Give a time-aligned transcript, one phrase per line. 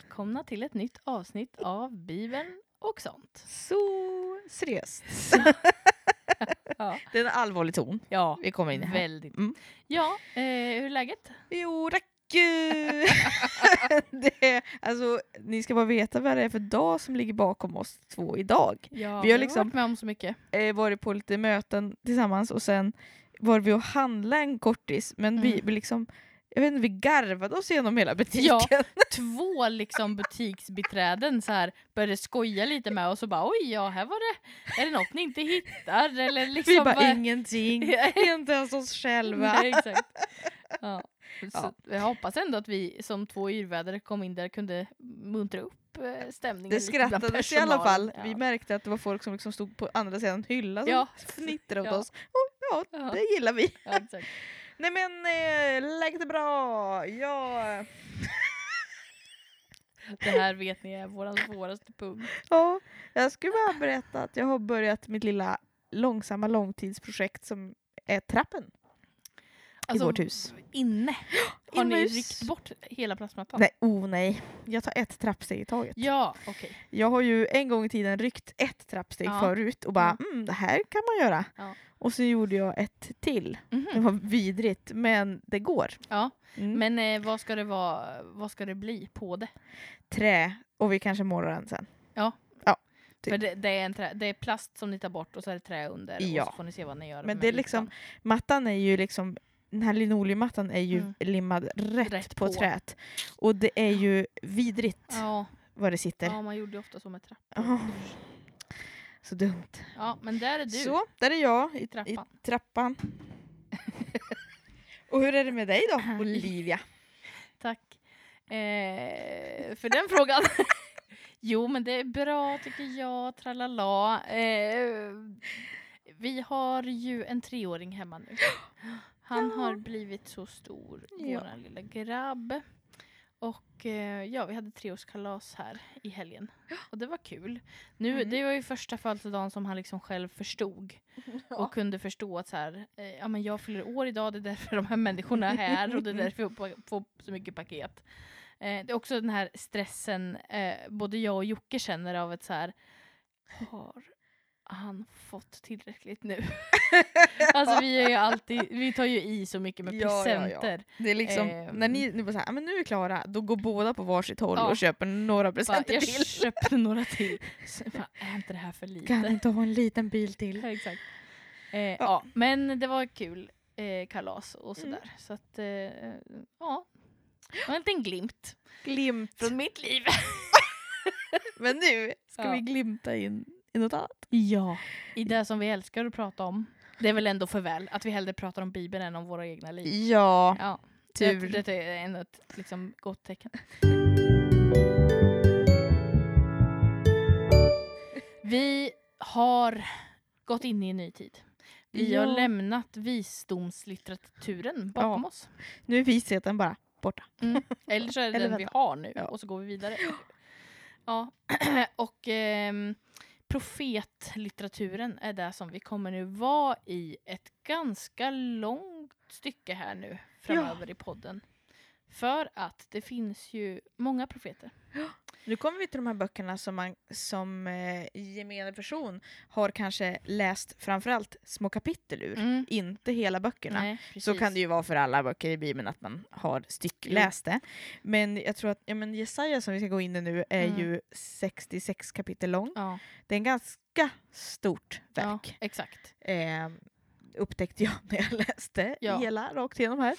[0.00, 3.44] välkomna till ett nytt avsnitt av Bibeln och sånt.
[3.46, 3.74] Så
[4.50, 5.04] seriöst.
[6.78, 8.94] Ja, Det är en allvarlig ton ja vi kommer in i här.
[8.94, 9.36] väldigt.
[9.36, 9.54] Mm.
[9.86, 11.30] Ja, eh, hur är läget?
[11.50, 12.04] Jo, tack!
[14.10, 17.98] det, alltså, ni ska bara veta vad det är för dag som ligger bakom oss
[18.14, 18.88] två idag.
[18.90, 20.36] Ja, Vi har liksom- varit med om så mycket.
[20.50, 22.92] Eh, varit på lite möten tillsammans och sen
[23.40, 25.66] var vi och handlade en kortis men vi, Mm.
[25.66, 26.06] vi liksom
[26.56, 28.60] jag vet inte, vi garvade oss igenom hela butiken.
[28.70, 28.82] Ja.
[29.12, 34.04] Två liksom butiksbiträden så här började skoja lite med oss och bara oj, ja här
[34.06, 36.18] var det, är det något ni inte hittar?
[36.20, 37.82] Eller liksom vi bara vad- ingenting,
[38.16, 39.52] inte ens oss själva.
[39.52, 40.08] Nej, exakt.
[40.80, 41.02] Ja.
[41.40, 41.72] Så Ja.
[41.90, 44.86] Jag hoppas ändå att vi som två yrvädare kom in där kunde
[45.22, 48.06] muntra upp eh, stämningen Det skrattades i alla fall.
[48.10, 48.24] personalen.
[48.24, 48.36] Vi Ja.
[48.36, 51.06] märkte att det var folk som liksom stod på andra sidan hyllan som Ja.
[51.28, 51.98] fnittrade åt Ja.
[51.98, 52.10] oss.
[52.10, 53.10] Och, ja, Ja.
[53.12, 53.72] det gillar vi.
[53.84, 54.26] Ja, exakt.
[54.76, 57.06] Nej men eh, läget är bra.
[57.06, 57.86] Jag,
[60.20, 62.30] Det här vet ni är vår svåraste punkt.
[62.50, 62.80] ja,
[63.12, 65.58] jag skulle bara berätta att jag har börjat mitt lilla
[65.90, 67.74] långsamma långtidsprojekt som
[68.06, 68.70] är trappen
[69.94, 70.54] i vårt hus.
[70.72, 71.16] Inne.
[71.72, 72.14] Har ni Inomhus.
[72.14, 73.60] ryckt bort hela plastmattan?
[73.60, 74.42] Nej, oh nej.
[74.64, 75.92] Jag tar ett trappsteg i taget.
[75.96, 76.70] Ja, okej.
[76.90, 79.40] Jag har ju en gång i tiden ryckt ett trappsteg Ja.
[79.40, 81.44] förut och bara mm, det här kan man göra.
[81.56, 81.74] Ja.
[81.98, 83.58] Och så gjorde jag ett till.
[83.70, 84.04] Det Mhm.
[84.04, 85.88] var vidrigt men det går.
[86.08, 86.78] Ja, Mm.
[86.78, 89.48] men eh, vad ska det vara, vad ska det bli på det?
[90.08, 91.86] Trä och vi kanske målar den sen.
[93.20, 93.32] Typ.
[93.32, 95.50] För det, det, är en trä, det är plast som ni tar bort och så
[95.50, 96.42] är det trä under Ja.
[96.42, 97.90] och så får ni se vad ni gör Men det är liksom-.
[98.22, 99.36] Mattan är ju liksom
[99.70, 101.14] den här linoleummattan är ju Mm.
[101.20, 102.52] limmad rätt, Rätt på, på.
[102.52, 102.96] träet.
[103.38, 106.26] Och det är ju vidrigt Ja, vad det sitter.
[106.26, 107.78] ja, man gjorde ju ofta så med trappor.
[109.22, 109.62] Så dumt.
[109.96, 112.26] Ja, men där är du Så, där är jag i, i trappan.
[112.34, 112.96] i trappan.
[115.10, 116.80] och hur är det med dig då, Olivia?
[117.62, 117.98] Tack
[118.46, 120.42] eh, för den frågan.
[121.40, 123.36] jo, men det är bra tycker jag.
[123.36, 124.22] Tralala.
[124.24, 125.12] Eh,
[126.18, 128.36] vi har ju en treåring hemma nu.
[129.28, 129.56] Han Ja.
[129.56, 131.40] har blivit så stor, Ja.
[131.40, 132.60] våran lilla grabb.
[133.38, 136.50] Och eh, ja, vi hade treårskalas här i helgen.
[136.90, 137.60] Och det var kul.
[137.96, 138.30] Nu, Mm.
[138.30, 140.94] Det var ju första födelsedagen som han liksom själv förstod.
[141.50, 144.40] Och kunde förstå att så här, eh, ja, men jag fyller år idag, det är
[144.40, 147.54] därför de här människorna är här och det är därför jag får, får så mycket
[147.54, 148.02] paket.
[148.58, 152.42] Eh, det är också den här stressen eh, både jag och Jocke känner av ett
[152.42, 152.72] så här,
[153.70, 154.02] har
[154.64, 156.36] han fått tillräckligt nu?
[157.54, 160.60] alltså vi är ju alltid, vi tar ju i så mycket med Ja, ja, ja.
[160.60, 160.84] presenter.
[160.98, 161.76] Det är liksom, Ehm.
[161.76, 164.02] när ni nu bara såhär, "Ah, men nu är vi klara, då går båda på
[164.02, 164.66] varsitt håll Ja.
[164.68, 166.24] och köper några presenter jag till.
[166.42, 167.38] köpte några till.
[167.66, 169.06] Så, jag bara, är inte det här för lite?
[169.06, 170.62] Kan ni inte ha en liten bil till?
[170.62, 171.00] Ja, exakt.
[171.72, 172.22] Eh, ja.
[172.34, 174.90] men det var kul eh, kalas och Mm.
[174.90, 175.10] sådär.
[175.18, 175.64] Så att, eh,
[176.60, 176.84] ja.
[177.52, 179.30] Det var en liten glimt Glimt.
[179.36, 180.02] från mitt liv.
[181.58, 182.52] Men nu ska Ja.
[182.52, 184.26] vi glimta in i något annat.
[184.28, 184.78] Ja.
[185.14, 186.66] I det som vi älskar att prata om.
[186.98, 189.46] Det är väl ändå för väl att vi hellre pratar om Bibeln än om våra
[189.46, 189.86] egna liv.
[190.10, 190.80] Ja, Ja,
[191.18, 191.48] tur.
[191.50, 193.50] Det, det är ändå ett liksom, gott tecken.
[198.42, 199.84] Vi har
[200.44, 201.38] gått in i en ny tid.
[201.90, 202.32] Vi har Ja.
[202.32, 205.48] lämnat visdomslitteraturen bakom oss.
[205.86, 207.24] Nu är visheten bara borta.
[207.40, 207.62] Mm.
[207.86, 208.78] Eller så är det Eller den vi vänta.
[208.78, 209.24] har nu Ja.
[209.24, 209.96] och så går vi vidare.
[211.08, 211.30] Ja,
[211.96, 212.94] och ehm,
[213.48, 220.18] profetlitteraturen är det som vi kommer nu vara i ett ganska långt stycke här nu
[220.40, 221.40] framöver i podden.
[222.08, 224.70] För att det finns ju många profeter.
[225.44, 230.18] Nu kommer vi till de här böckerna som man som eh, gemene person har kanske
[230.24, 233.80] läst framförallt små kapitel ur, inte hela böckerna.
[233.80, 234.38] Nej, Så precis.
[234.38, 237.60] kan det ju vara för alla böcker i Bibeln att man har styckläst det.
[238.02, 240.66] Men jag tror att ja, men Jesaja som vi ska gå in i nu är
[240.66, 240.78] Mm.
[240.80, 242.72] ju 66 kapitel lång.
[242.74, 245.56] Ja, Det är en ganska stort ja, verk.
[245.60, 246.14] exakt.
[246.20, 246.68] Eh,
[247.34, 249.18] upptäckte jag när jag läste Ja.
[249.18, 250.16] hela rakt igenom här.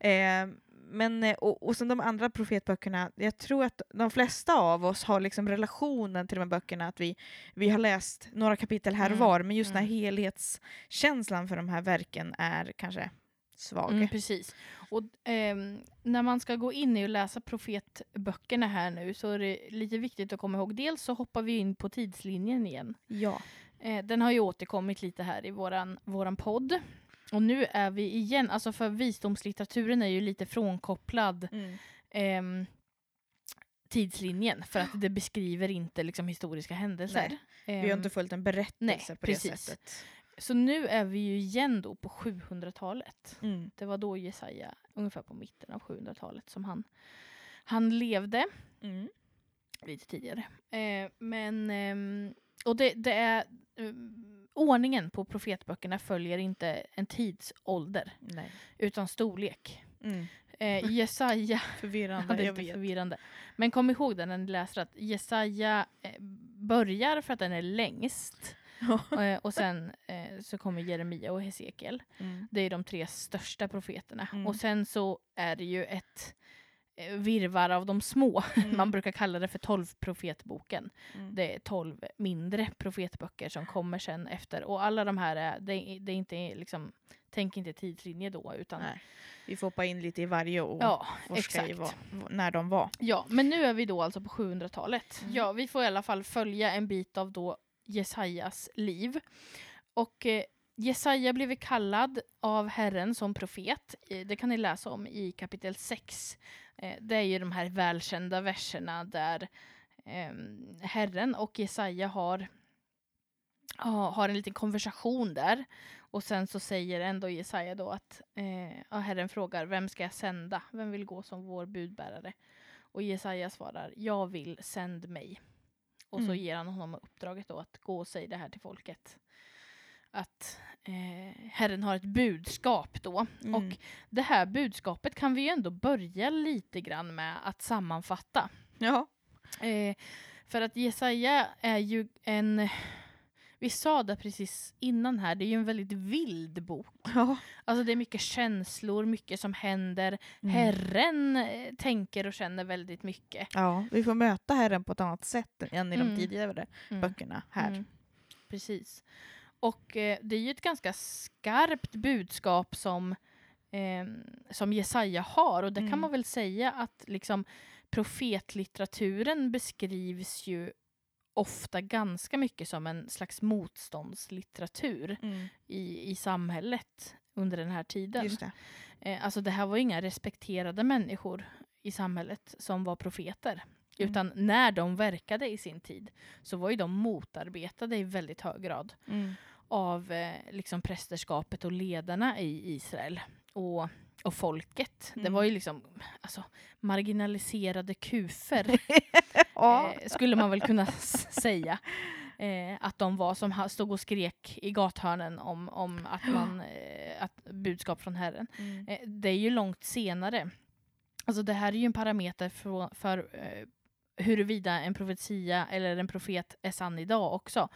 [0.00, 0.48] Eh,
[0.90, 5.04] men, eh, och, och sen de andra profetböckerna, jag tror att de flesta av oss
[5.04, 7.16] har liksom relationen till de här böckerna, att vi,
[7.54, 9.98] vi har läst några kapitel här och Mm, var, men just den här mm.
[9.98, 13.10] helhetskänslan för de här verken är kanske
[13.56, 13.92] svag.
[13.92, 14.54] Mm, precis.
[14.90, 19.38] Och ehm, när man ska gå in i och läsa profetböckerna här nu så är
[19.38, 20.74] det lite viktigt att komma ihåg.
[20.74, 22.94] Dels så hoppar vi in på tidslinjen igen.
[23.06, 23.42] Ja.
[23.80, 26.80] Eh, den har ju återkommit lite här i våran, våran podd.
[27.32, 31.76] Och nu är vi igen, alltså för visdomslitteraturen är ju lite frånkopplad Mm.
[32.10, 32.66] ehm,
[33.88, 37.28] tidslinjen för att det beskriver inte liksom historiska händelser.
[37.28, 39.50] Nej, Vi har Ehm, inte följt en berättelse nej, på precis.
[39.50, 40.04] det sättet.
[40.38, 43.38] Så nu är vi ju igen då på 700-talet.
[43.42, 43.70] Mm.
[43.74, 46.84] Det var då Jesaja, ungefär på mitten av 700-talet, som han,
[47.64, 48.46] han levde.
[48.82, 49.08] Mm.
[49.82, 50.44] lite tidigare.
[50.70, 52.34] Eh, men, ehm,
[52.64, 53.44] och det, det är,
[53.76, 53.92] eh,
[54.54, 58.50] ordningen på profetböckerna följer inte en tidsålder, Nej.
[58.78, 59.84] utan storlek.
[60.04, 60.26] Mm.
[60.58, 63.16] Eh, Jesaja, Förvirrande, ja, det är förvirrande.
[63.56, 66.20] Men kom ihåg det när ni läser att Jesaja eh,
[66.56, 68.56] börjar för att den är längst.
[69.18, 72.02] eh, och sen eh, så kommer Jeremia och Hesekiel.
[72.18, 72.48] Mm.
[72.50, 74.28] Det är de tre största profeterna.
[74.32, 74.46] Mm.
[74.46, 76.34] Och sen så är det ju ett
[77.16, 78.42] virvar av de små.
[78.56, 78.76] Mm.
[78.76, 80.90] Man brukar kalla det för tolv profetboken.
[81.14, 81.34] Mm.
[81.34, 84.64] Det är tolv mindre profetböcker som kommer sen efter.
[84.64, 86.92] Och alla de här är, det, är- det är inte liksom,
[87.30, 89.00] tänk inte tidslinje då utan Nej.
[89.46, 91.94] Vi får hoppa in lite i varje och ja, forska i exakt.
[92.12, 92.90] vad, när de var.
[92.98, 95.20] Ja, men nu är vi då alltså på 700-talet.
[95.22, 95.34] Mm.
[95.34, 97.56] Ja, vi får i alla fall följa en bit av då
[97.86, 99.20] Jesajas liv.
[99.94, 100.42] Och eh,
[100.74, 103.94] Jesaja blev kallad av Herren som profet.
[104.24, 106.38] Det kan ni läsa om i kapitel 6.
[106.76, 109.48] Eh, det är ju de här välkända verserna där
[110.04, 110.32] eh,
[110.82, 112.48] Herren och Jesaja har,
[114.12, 115.64] har en liten konversation där.
[115.98, 120.62] Och sen så säger ändå Jesaja då att eh, Herren frågar vem ska jag sända?
[120.72, 122.32] Vem vill gå som vår budbärare?
[122.92, 125.40] Och Jesaja svarar jag vill, sänd mig.
[126.10, 126.36] Och så Mm.
[126.36, 129.18] ger han honom uppdraget då att gå och säga det här till folket.
[130.10, 133.26] Att eh, Herren har ett budskap då.
[133.44, 133.54] Mm.
[133.54, 133.76] Och
[134.10, 138.48] det här budskapet kan vi ju ändå börja lite grann med att sammanfatta.
[138.78, 139.06] Ja.
[139.60, 139.96] Eh,
[140.48, 142.68] för att Jesaja är ju en...
[143.58, 146.86] Vi sa det precis innan här, det är ju en väldigt vild bok.
[147.14, 147.36] ja.
[147.64, 150.18] Alltså det är mycket känslor, mycket som händer.
[150.42, 150.54] Mm.
[150.54, 153.48] Herren eh, tänker och känner väldigt mycket.
[153.54, 156.08] Ja, vi får möta Herren på ett annat sätt än i Mm.
[156.08, 157.00] de tidigare Mm.
[157.00, 157.68] böckerna här.
[157.68, 157.84] Mm.
[158.48, 159.04] Precis.
[159.60, 163.14] Och eh, det är ju ett ganska skarpt budskap som,
[163.70, 164.04] eh,
[164.50, 165.62] som Jesaja har.
[165.62, 165.90] Och det Mm.
[165.90, 167.44] kan man väl säga att liksom,
[167.90, 170.72] profetlitteraturen beskrivs ju
[171.34, 175.46] ofta ganska mycket som en slags motståndslitteratur Mm.
[175.66, 178.24] i, i samhället under den här tiden.
[178.24, 178.52] Just det.
[179.00, 181.44] Eh, alltså det här var inga respekterade människor
[181.82, 183.52] i samhället som var profeter.
[183.98, 184.10] Mm.
[184.10, 186.10] Utan när de verkade i sin tid
[186.42, 189.34] så var ju de motarbetade i väldigt hög grad Mm.
[189.70, 193.20] Av eh, liksom prästerskapet och ledarna i Israel.
[193.52, 193.88] Och,
[194.24, 195.12] och folket.
[195.14, 195.32] Det Mm.
[195.32, 195.82] var ju liksom
[196.20, 196.44] alltså,
[196.80, 198.78] marginaliserade kufer
[199.54, 199.92] Ja.
[200.00, 201.78] eh, skulle man väl kunna säga.
[202.38, 207.22] Eh, att de var som stod och skrek i gathörnen om, om att man, eh,
[207.22, 208.46] att budskap från Herren.
[208.58, 208.88] Mm.
[208.88, 210.50] Eh, det är ju långt senare.
[211.24, 213.66] Alltså det här är ju en parameter för, för eh,
[214.24, 217.68] huruvida en profetia eller en profet är sann idag också.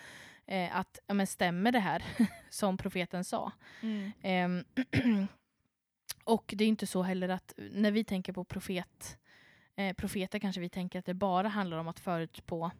[0.46, 2.05] Eh, att, ja, men stämmer det här
[2.50, 3.52] som profeten sa?
[3.82, 4.12] Mm.
[4.23, 4.64] Ehm,
[6.25, 9.19] och det är inte så heller att när vi tänker på profet,
[9.76, 12.70] eh, profeter kanske vi tänker att det bara handlar om att förutspå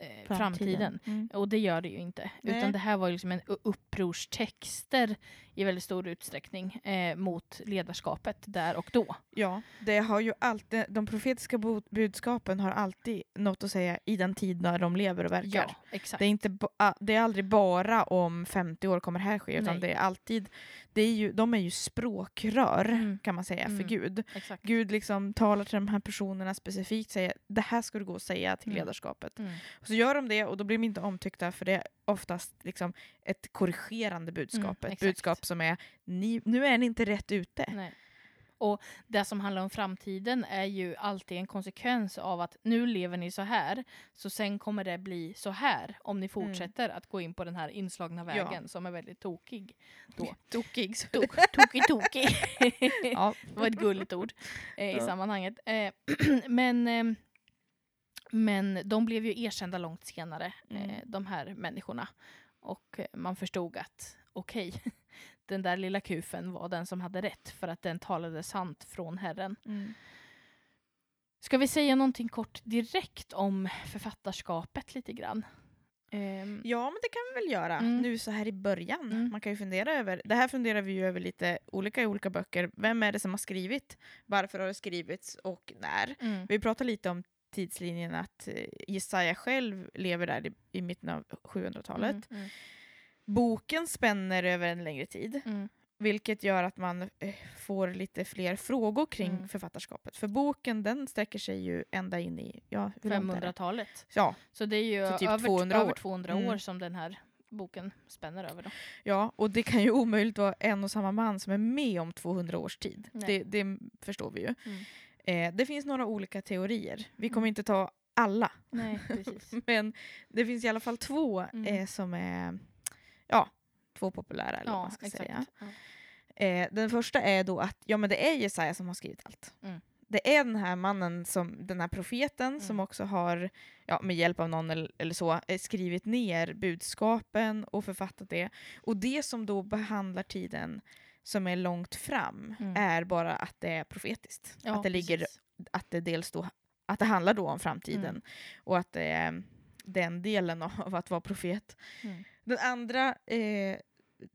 [0.00, 0.98] eh, framtiden.
[1.04, 1.28] Mm.
[1.34, 2.30] Och det gör det ju inte.
[2.42, 2.58] Nej.
[2.58, 3.56] Utan det här var ju liksom en u-
[3.94, 5.16] upprorstexter
[5.56, 9.16] i väldigt stor utsträckning eh, mot ledarskapet där och då.
[9.30, 11.58] Ja, det har ju alltid, de profetiska
[11.90, 15.64] budskapen har alltid något att säga i den tid när de lever och verkar.
[15.68, 16.18] Ja, exakt.
[16.18, 19.52] Det är, inte ah, det är aldrig bara om 50 år kommer det här ske,
[19.52, 19.80] utan Nej.
[19.80, 20.48] det är alltid,
[20.92, 23.18] det är ju, de är ju språkrör Mm.
[23.22, 23.76] kan man säga Mm.
[23.78, 24.24] för Gud.
[24.34, 24.62] exakt.
[24.62, 28.22] Gud liksom talar till de här personerna specifikt, säger det här ska du gå och
[28.22, 28.78] säga till Mm.
[28.80, 29.38] ledarskapet.
[29.38, 29.52] Mm.
[29.80, 32.92] Och så gör de det och då blir de inte omtyckta för det oftast liksom
[33.22, 34.84] ett korrigerande budskap.
[34.84, 37.64] Mm, ett budskap som är, ni, nu är ni inte rätt ute.
[37.72, 37.92] Nej.
[38.58, 43.16] Och det som handlar om framtiden är ju alltid en konsekvens av att nu lever
[43.16, 47.20] ni så här, så sen kommer det bli så här om ni fortsätter att gå
[47.20, 48.24] in på den här inslagna Ja.
[48.44, 49.76] vägen som är väldigt tokig.
[50.16, 50.34] Då.
[50.50, 50.96] Tokig.
[51.12, 52.28] Tok, tokig, tokig.
[53.12, 53.34] Ja.
[53.54, 54.32] Det var ett gulligt ord
[54.76, 55.06] eh, i Ja.
[55.06, 55.54] sammanhanget.
[55.66, 55.92] Eh,
[56.48, 57.04] men, eh,
[58.34, 61.00] men de blev ju erkända långt senare, eh, Mm.
[61.04, 62.08] de här människorna.
[62.60, 64.72] Och eh, man förstod att okej,
[65.46, 69.18] den där lilla kufen var den som hade rätt för att den talade sant från
[69.18, 69.56] Herren.
[69.66, 69.94] Mm.
[71.40, 75.44] Ska vi säga någonting kort direkt om författarskapet lite grann?
[76.10, 77.98] Ehm, Ja, men det kan vi väl göra Mm.
[78.02, 79.12] nu så här i början.
[79.12, 79.30] Mm.
[79.30, 82.30] Man kan ju fundera över, det här funderar vi ju över lite olika i olika
[82.30, 82.70] böcker.
[82.76, 83.96] Vem är det som har skrivit?
[84.26, 86.14] Varför har det skrivits och när?
[86.20, 87.22] mm, Vi pratar lite om
[87.54, 92.30] tidslinjen att eh, Jesaja själv lever där i, i mitten av 700-talet.
[92.30, 92.48] mm,
[93.24, 95.68] Boken spänner över en längre tid, mm,
[95.98, 99.48] vilket gör att man eh, får lite fler frågor kring Mm.
[99.48, 100.16] författarskapet.
[100.16, 103.46] För boken den sträcker sig ju ända in i ja, hur långt är det?
[103.46, 104.06] 500-talet.
[104.14, 105.94] Ja, Så det är ju Så typ över 200 över år.
[105.94, 106.48] 200 Mm.
[106.48, 107.18] år som den här
[107.48, 108.62] boken spänner över.
[108.62, 108.70] Då.
[109.04, 112.12] Ja, och det kan ju omöjligt vara en och samma man som är med om
[112.12, 113.08] 200 års tid.
[113.12, 114.54] Det, det förstår vi ju.
[114.66, 114.84] Mm.
[115.26, 117.06] Eh, det finns några olika teorier.
[117.16, 117.48] Vi kommer Mm.
[117.48, 118.52] inte ta alla.
[118.70, 119.54] Nej, precis.
[119.66, 119.92] Men
[120.28, 121.64] det finns i alla fall två Mm.
[121.74, 122.58] eh, som är
[123.26, 123.48] ja,
[123.98, 125.24] två populära eller vad man ja, ska exakt.
[125.24, 125.44] säga.
[125.58, 125.66] Ja.
[126.46, 129.54] Eh, den första är då att ja, men det är Jesaja som har skrivit allt.
[129.62, 129.80] Mm.
[130.08, 132.84] Det är den här mannen, som, den här profeten, som Mm.
[132.84, 133.50] också har
[133.86, 138.48] ja, med hjälp av någon eller, eller så eh, skrivit ner budskapen och författat det.
[138.82, 140.80] Och det som då behandlar tiden
[141.24, 142.76] som är långt fram Mm.
[142.76, 144.56] är bara att det är profetiskt.
[144.62, 145.40] Ja, att det ligger precis.
[145.70, 146.48] att det dels då,
[146.86, 148.22] att det handlar då om framtiden Mm.
[148.64, 149.42] och att det är
[149.84, 151.76] den delen av att vara profet.
[152.02, 152.24] Mm.
[152.44, 153.78] Den andra eh,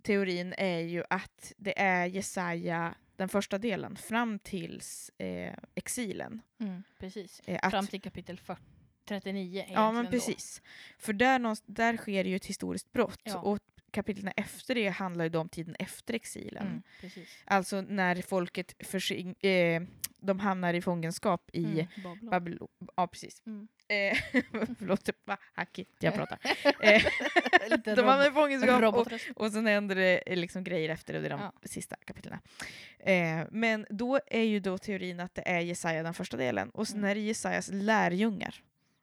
[0.01, 6.41] teorin är ju att det är Jesaja, den första delen, fram tills eh, exilen.
[6.59, 7.41] Mm, precis.
[7.45, 8.61] Eh, att, Fram till kapitel 40,
[9.05, 10.61] 39 ja men precis.
[10.97, 13.37] För där, där sker ju ett historiskt brott Ja.
[13.37, 16.67] och kapitlen efter det handlar ju om tiden efter exilen.
[16.67, 16.81] Mm.
[17.45, 19.81] Alltså när folket försing, eh,
[20.21, 22.29] de hamnar i fångenskap i Mm, Babylon.
[22.29, 22.67] Babylon.
[22.95, 23.41] Ja, precis.
[23.45, 23.67] Mm.
[23.87, 24.17] Eh,
[24.79, 26.39] förlåt, vad hackigt jag pratar.
[26.81, 27.03] Eh,
[27.95, 31.27] de hamnar i fångenskap och, och sen händer det eh, liksom grejer efter det, det
[31.27, 31.53] är de Ja.
[31.63, 32.37] sista kapitlen.
[32.99, 36.87] Eh, men då är ju då teorin att det är Jesaja den första delen och
[36.87, 37.09] sen Mm.
[37.09, 38.55] är det Jesajas lärjungar.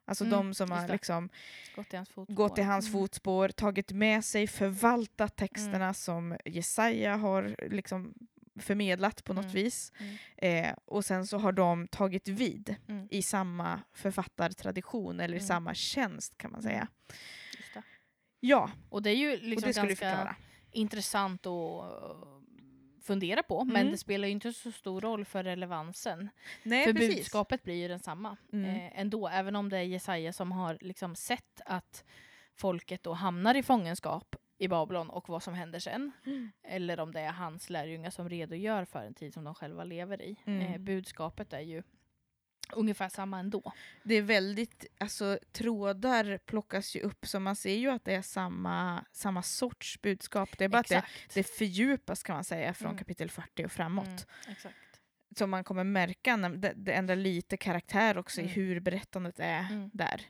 [0.07, 1.29] Alltså Mm, de som har liksom
[1.75, 2.35] Gått i hans fotspår.
[2.35, 2.91] gått i hans Mm.
[3.01, 8.13] fotspår, tagit med sig, förvaltat texterna som Jesaja har liksom
[8.59, 9.55] förmedlat på något Mm.
[9.55, 9.91] vis.
[9.99, 10.15] Mm.
[10.37, 13.07] Eh, och sen så har de tagit vid Mm.
[13.11, 15.47] i samma författartradition eller i Mm.
[15.47, 16.87] samma tjänst kan man säga.
[18.39, 20.35] Ja, Och det är ju och liksom ganska
[20.71, 21.51] intressant uh,
[23.07, 23.91] fundera på, men Mm.
[23.91, 26.29] det spelar ju inte så stor roll för relevansen.
[26.63, 27.15] Nej, för precis.
[27.15, 28.65] budskapet blir ju densamma Mm.
[28.75, 32.03] eh, ändå, även om det är Jesaja som har liksom sett att
[32.55, 36.11] folket då hamnar i fångenskap i Babylon och vad som händer sen.
[36.25, 36.51] Mm.
[36.63, 40.21] Eller om det är hans lärjungar som redogör för en tid som de själva lever
[40.21, 40.35] i.
[40.45, 40.61] Mm.
[40.73, 41.83] Eh, budskapet är ju
[42.73, 43.71] ungefär samma ändå.
[44.03, 48.21] Det är väldigt, alltså trådar plockas ju upp så man ser ju att det är
[48.21, 50.57] samma, samma sorts budskap.
[50.57, 51.33] Det är bara att det, Exakt.
[51.33, 52.97] det fördjupas kan man säga från Mm.
[52.97, 54.05] kapitel 40 och framåt.
[54.07, 54.75] Mm, exakt.
[55.37, 58.53] Som man kommer märka, när det, det ändrar lite karaktär också i Mm.
[58.55, 59.89] hur berättandet är Mm.
[59.93, 60.21] där.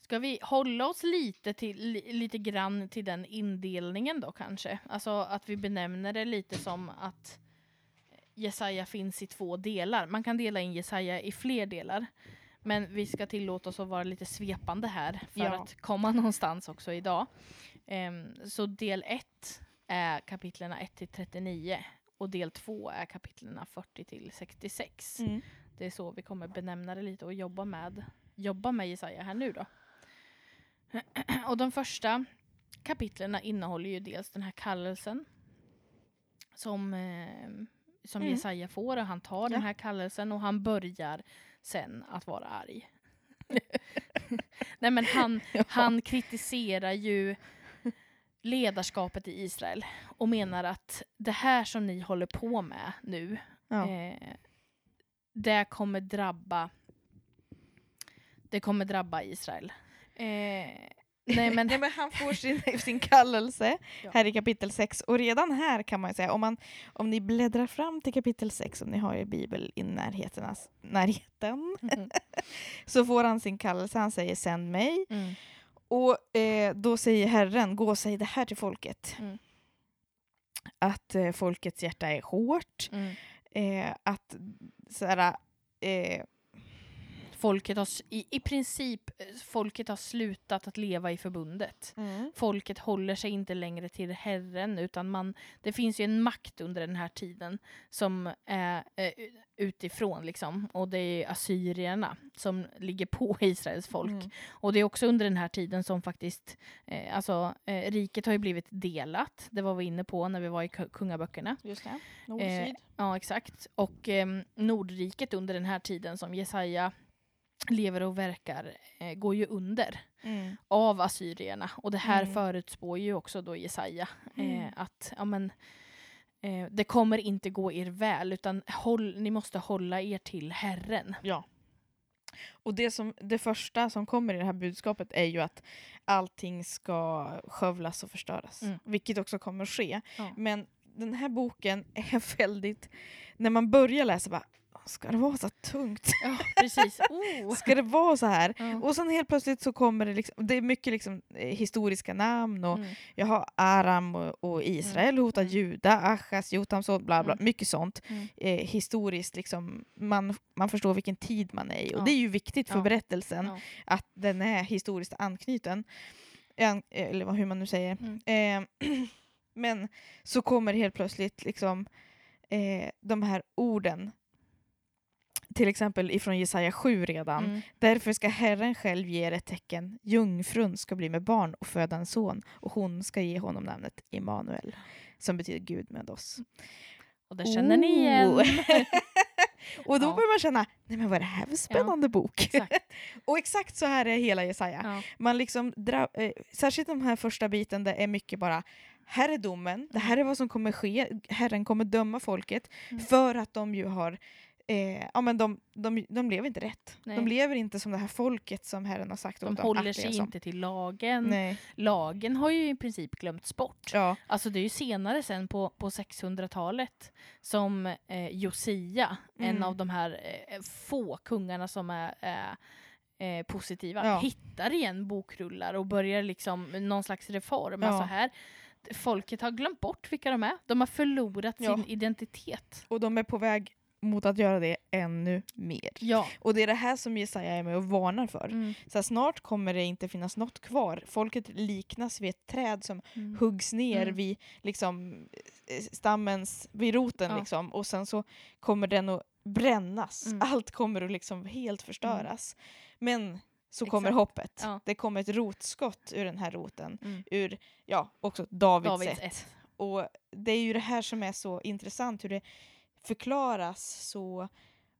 [0.00, 4.78] Ska vi hålla oss lite, till, li, lite grann till den indelningen då kanske?
[4.88, 7.38] Alltså att vi benämner det lite som att
[8.40, 10.06] Jesaja finns i två delar.
[10.06, 12.06] Man kan dela in Jesaja i fler delar.
[12.62, 15.62] Men vi ska tillåta oss att vara lite svepande här för Ja.
[15.62, 17.26] att komma någonstans också idag.
[17.86, 21.84] Ehm, så del 1 är kapitlerna 1 till 39
[22.18, 25.20] och del 2 är kapitlerna 40 till 66.
[25.78, 28.04] Det är så vi kommer benämna det lite och jobba med,
[28.34, 29.66] jobba med Jesaja här nu då.
[31.46, 32.24] Och de första
[32.82, 35.24] kapitlerna innehåller ju dels den här kallelsen
[36.54, 37.50] som, eh,
[38.04, 38.32] som Mm.
[38.34, 39.48] Jesaja får och han tar Ja.
[39.48, 41.22] den här kallelsen och han börjar
[41.62, 42.90] sen att vara arg.
[44.78, 47.36] Nej men han, han kritiserar ju
[48.42, 49.84] ledarskapet i Israel
[50.18, 53.38] och menar att det här som ni håller på med nu
[53.68, 53.88] Ja.
[53.90, 54.34] eh,
[55.32, 56.70] det kommer drabba
[58.42, 59.72] det kommer drabba Israel.
[60.14, 60.70] Eh,
[61.36, 64.10] nej men Nej, men han får sin, sin kallelse Ja.
[64.14, 66.56] här i kapitel 6 och redan här kan man säga, om, man,
[66.92, 71.76] om ni bläddrar fram till kapitel 6, om ni har er bibel i närheten, närheten
[72.86, 75.34] så får han sin kallelse, han säger sänd mig mm.
[75.88, 79.14] och eh, då säger Herren, gå och säg det här till folket.
[79.18, 79.38] Mm.
[80.78, 83.14] Att eh, folkets hjärta är hårt, Mm.
[83.54, 84.36] eh, att
[84.90, 85.36] såhär,
[85.80, 86.22] eh,
[87.40, 91.94] Folket har, i, I princip, eh, folket har slutat att leva i förbundet.
[92.34, 96.80] Folket håller sig inte längre till Herren utan man, det finns ju en makt under
[96.80, 97.58] den här tiden
[97.90, 99.10] som är eh,
[99.56, 100.68] utifrån liksom.
[100.72, 104.10] Och det är assyrierna som ligger på Israels folk.
[104.10, 104.30] Mm.
[104.48, 108.32] Och det är också under den här tiden som faktiskt, eh, alltså eh, riket har
[108.32, 109.48] ju blivit delat.
[109.50, 111.56] Det var vi inne på när vi var i ku- kungaböckerna.
[111.62, 112.76] Just det, nord Eh, syd.
[112.96, 113.66] Ja, exakt.
[113.74, 116.92] Och eh, Nordriket under den här tiden som Jesaja
[117.68, 120.56] lever och verkar eh, går ju under Mm.
[120.68, 121.70] av assyrierna.
[121.76, 122.34] Och det här Mm.
[122.34, 124.72] förutspår ju också då Jesaja eh, Mm.
[124.76, 125.52] att ja, men,
[126.40, 131.14] eh, det kommer inte gå er väl utan håll, ni måste hålla er till Herren.
[131.22, 131.44] Ja.
[132.50, 135.62] Och det, som, det första som kommer i det här budskapet är ju att
[136.04, 138.62] allting ska skövlas och förstöras.
[138.62, 138.78] Mm.
[138.84, 140.00] Vilket också kommer att ske.
[140.18, 140.30] Ja.
[140.36, 142.88] Men den här boken är väldigt...
[143.36, 144.44] När man börjar läsa bara
[144.86, 146.10] ska det vara så tungt?
[146.22, 147.00] Ja, precis.
[147.10, 147.54] Oh.
[147.54, 148.54] Ska det vara så här?
[148.58, 148.76] Ja.
[148.76, 152.64] Och sen helt plötsligt så kommer det liksom, det är mycket liksom eh, historiska namn
[152.64, 152.88] och Mm.
[153.14, 155.52] jag har Aram och, och Israel hotar Mm.
[155.54, 157.44] Juda, Achas, Jotam, så bla bla, Mm.
[157.44, 158.02] mycket sånt.
[158.08, 158.28] Mm.
[158.36, 161.94] Eh, historiskt liksom, man, man förstår vilken tid man är i.
[161.94, 162.04] Och Ja.
[162.04, 162.82] det är ju viktigt för Ja.
[162.82, 163.50] berättelsen
[163.86, 165.84] att den är historiskt anknuten.
[166.60, 167.96] An, eller vad- hur man nu säger.
[168.26, 168.66] Mm.
[168.82, 168.88] Eh,
[169.54, 169.88] men
[170.22, 171.86] så kommer helt plötsligt liksom
[172.50, 174.10] eh, de här orden
[175.54, 177.44] till exempel ifrån Jesaja 7 redan.
[177.44, 177.60] Mm.
[177.78, 179.98] Därför ska Herren själv ge er ett tecken.
[180.02, 184.00] Jungfrun ska bli med barn och föda en son och hon ska ge honom namnet
[184.10, 184.76] Immanuel
[185.18, 186.38] som betyder Gud med oss.
[187.28, 188.28] Och det känner ni igen.
[188.28, 188.40] Oh.
[189.86, 190.14] och då Ja.
[190.14, 192.40] börjar man känna, nej men vad är det här för spännande bok?
[192.44, 192.72] Exakt.
[193.24, 194.80] och exakt så här är hela Jesaja.
[194.84, 195.02] Ja.
[195.18, 198.62] Man liksom dra, eh, särskilt de här första biten, det är mycket bara
[199.06, 203.04] här är domen, det här är vad som kommer ske, Herren kommer döma folket Mm.
[203.04, 204.18] för att de ju har
[204.70, 206.98] eh, ja, men de, de, de lever inte rätt.
[207.04, 207.16] Nej.
[207.16, 209.92] De lever inte som det här folket som Herren har sagt De åt dem håller
[209.92, 211.24] sig inte till lagen.
[211.24, 211.58] Nej.
[211.74, 213.90] Lagen har ju i princip glömts bort.
[213.92, 214.16] Ja.
[214.26, 219.62] Alltså det är ju senare sen på, på 600-talet som eh, Josia, en Mm.
[219.62, 224.18] av de här eh, få kungarna som är eh, eh, positiva, Ja.
[224.18, 227.82] hittar igen bokrullar och börjar liksom någon slags reform.
[227.82, 227.88] Ja.
[227.88, 228.30] Alltså här,
[228.94, 230.52] folket har glömt bort vilka de är.
[230.66, 231.76] De har förlorat Ja.
[231.76, 232.84] sin identitet.
[232.88, 235.90] Och de är på väg mot att göra det ännu mer.
[236.00, 236.26] Ja.
[236.40, 238.44] Och det är det här som Jesaja är med och varnar för.
[238.48, 238.74] Mm.
[238.86, 241.02] Så snart kommer det inte finnas något kvar.
[241.06, 243.36] Folket liknas vid ett träd som Mm.
[243.40, 244.14] huggs ner Mm.
[244.16, 245.12] vid liksom,
[245.66, 247.38] eh, stammens, vid roten Ja.
[247.38, 248.24] liksom, och sen så
[248.60, 250.26] kommer den att brännas.
[250.26, 250.42] Mm.
[250.42, 252.56] Allt kommer att liksom helt förstöras.
[252.98, 253.38] Men
[253.70, 254.18] så kommer Exakt.
[254.18, 254.60] hoppet.
[254.62, 254.80] Ja.
[254.84, 256.98] Det kommer ett rotskott ur den här roten.
[257.02, 257.22] Mm.
[257.30, 259.22] Ur, ja, också Davids, Davids ett.
[259.24, 259.46] ett.
[259.76, 262.40] Och det är ju det här som är så intressant, hur det
[263.06, 264.48] förklaras så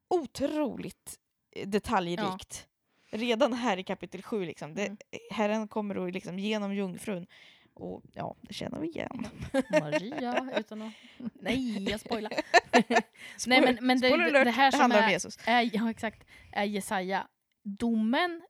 [0.08, 1.18] otroligt
[1.50, 2.66] eh, detaljrikt.
[3.12, 4.96] Redan här i kapitel 7, liksom, det, Mm.
[5.30, 7.26] Herren kommer att liksom genom jungfrun.
[7.74, 9.26] Och ja, det känner vi igen.
[9.70, 10.92] Maria, utan att...
[11.34, 12.30] Nej, jag spoilar.
[12.30, 13.02] Spoil-
[13.46, 15.38] Nej, men, men det, det, det här som handlar om är, Jesus.
[15.46, 17.26] är, ja, exakt, är Jesaja
[17.62, 18.42] domen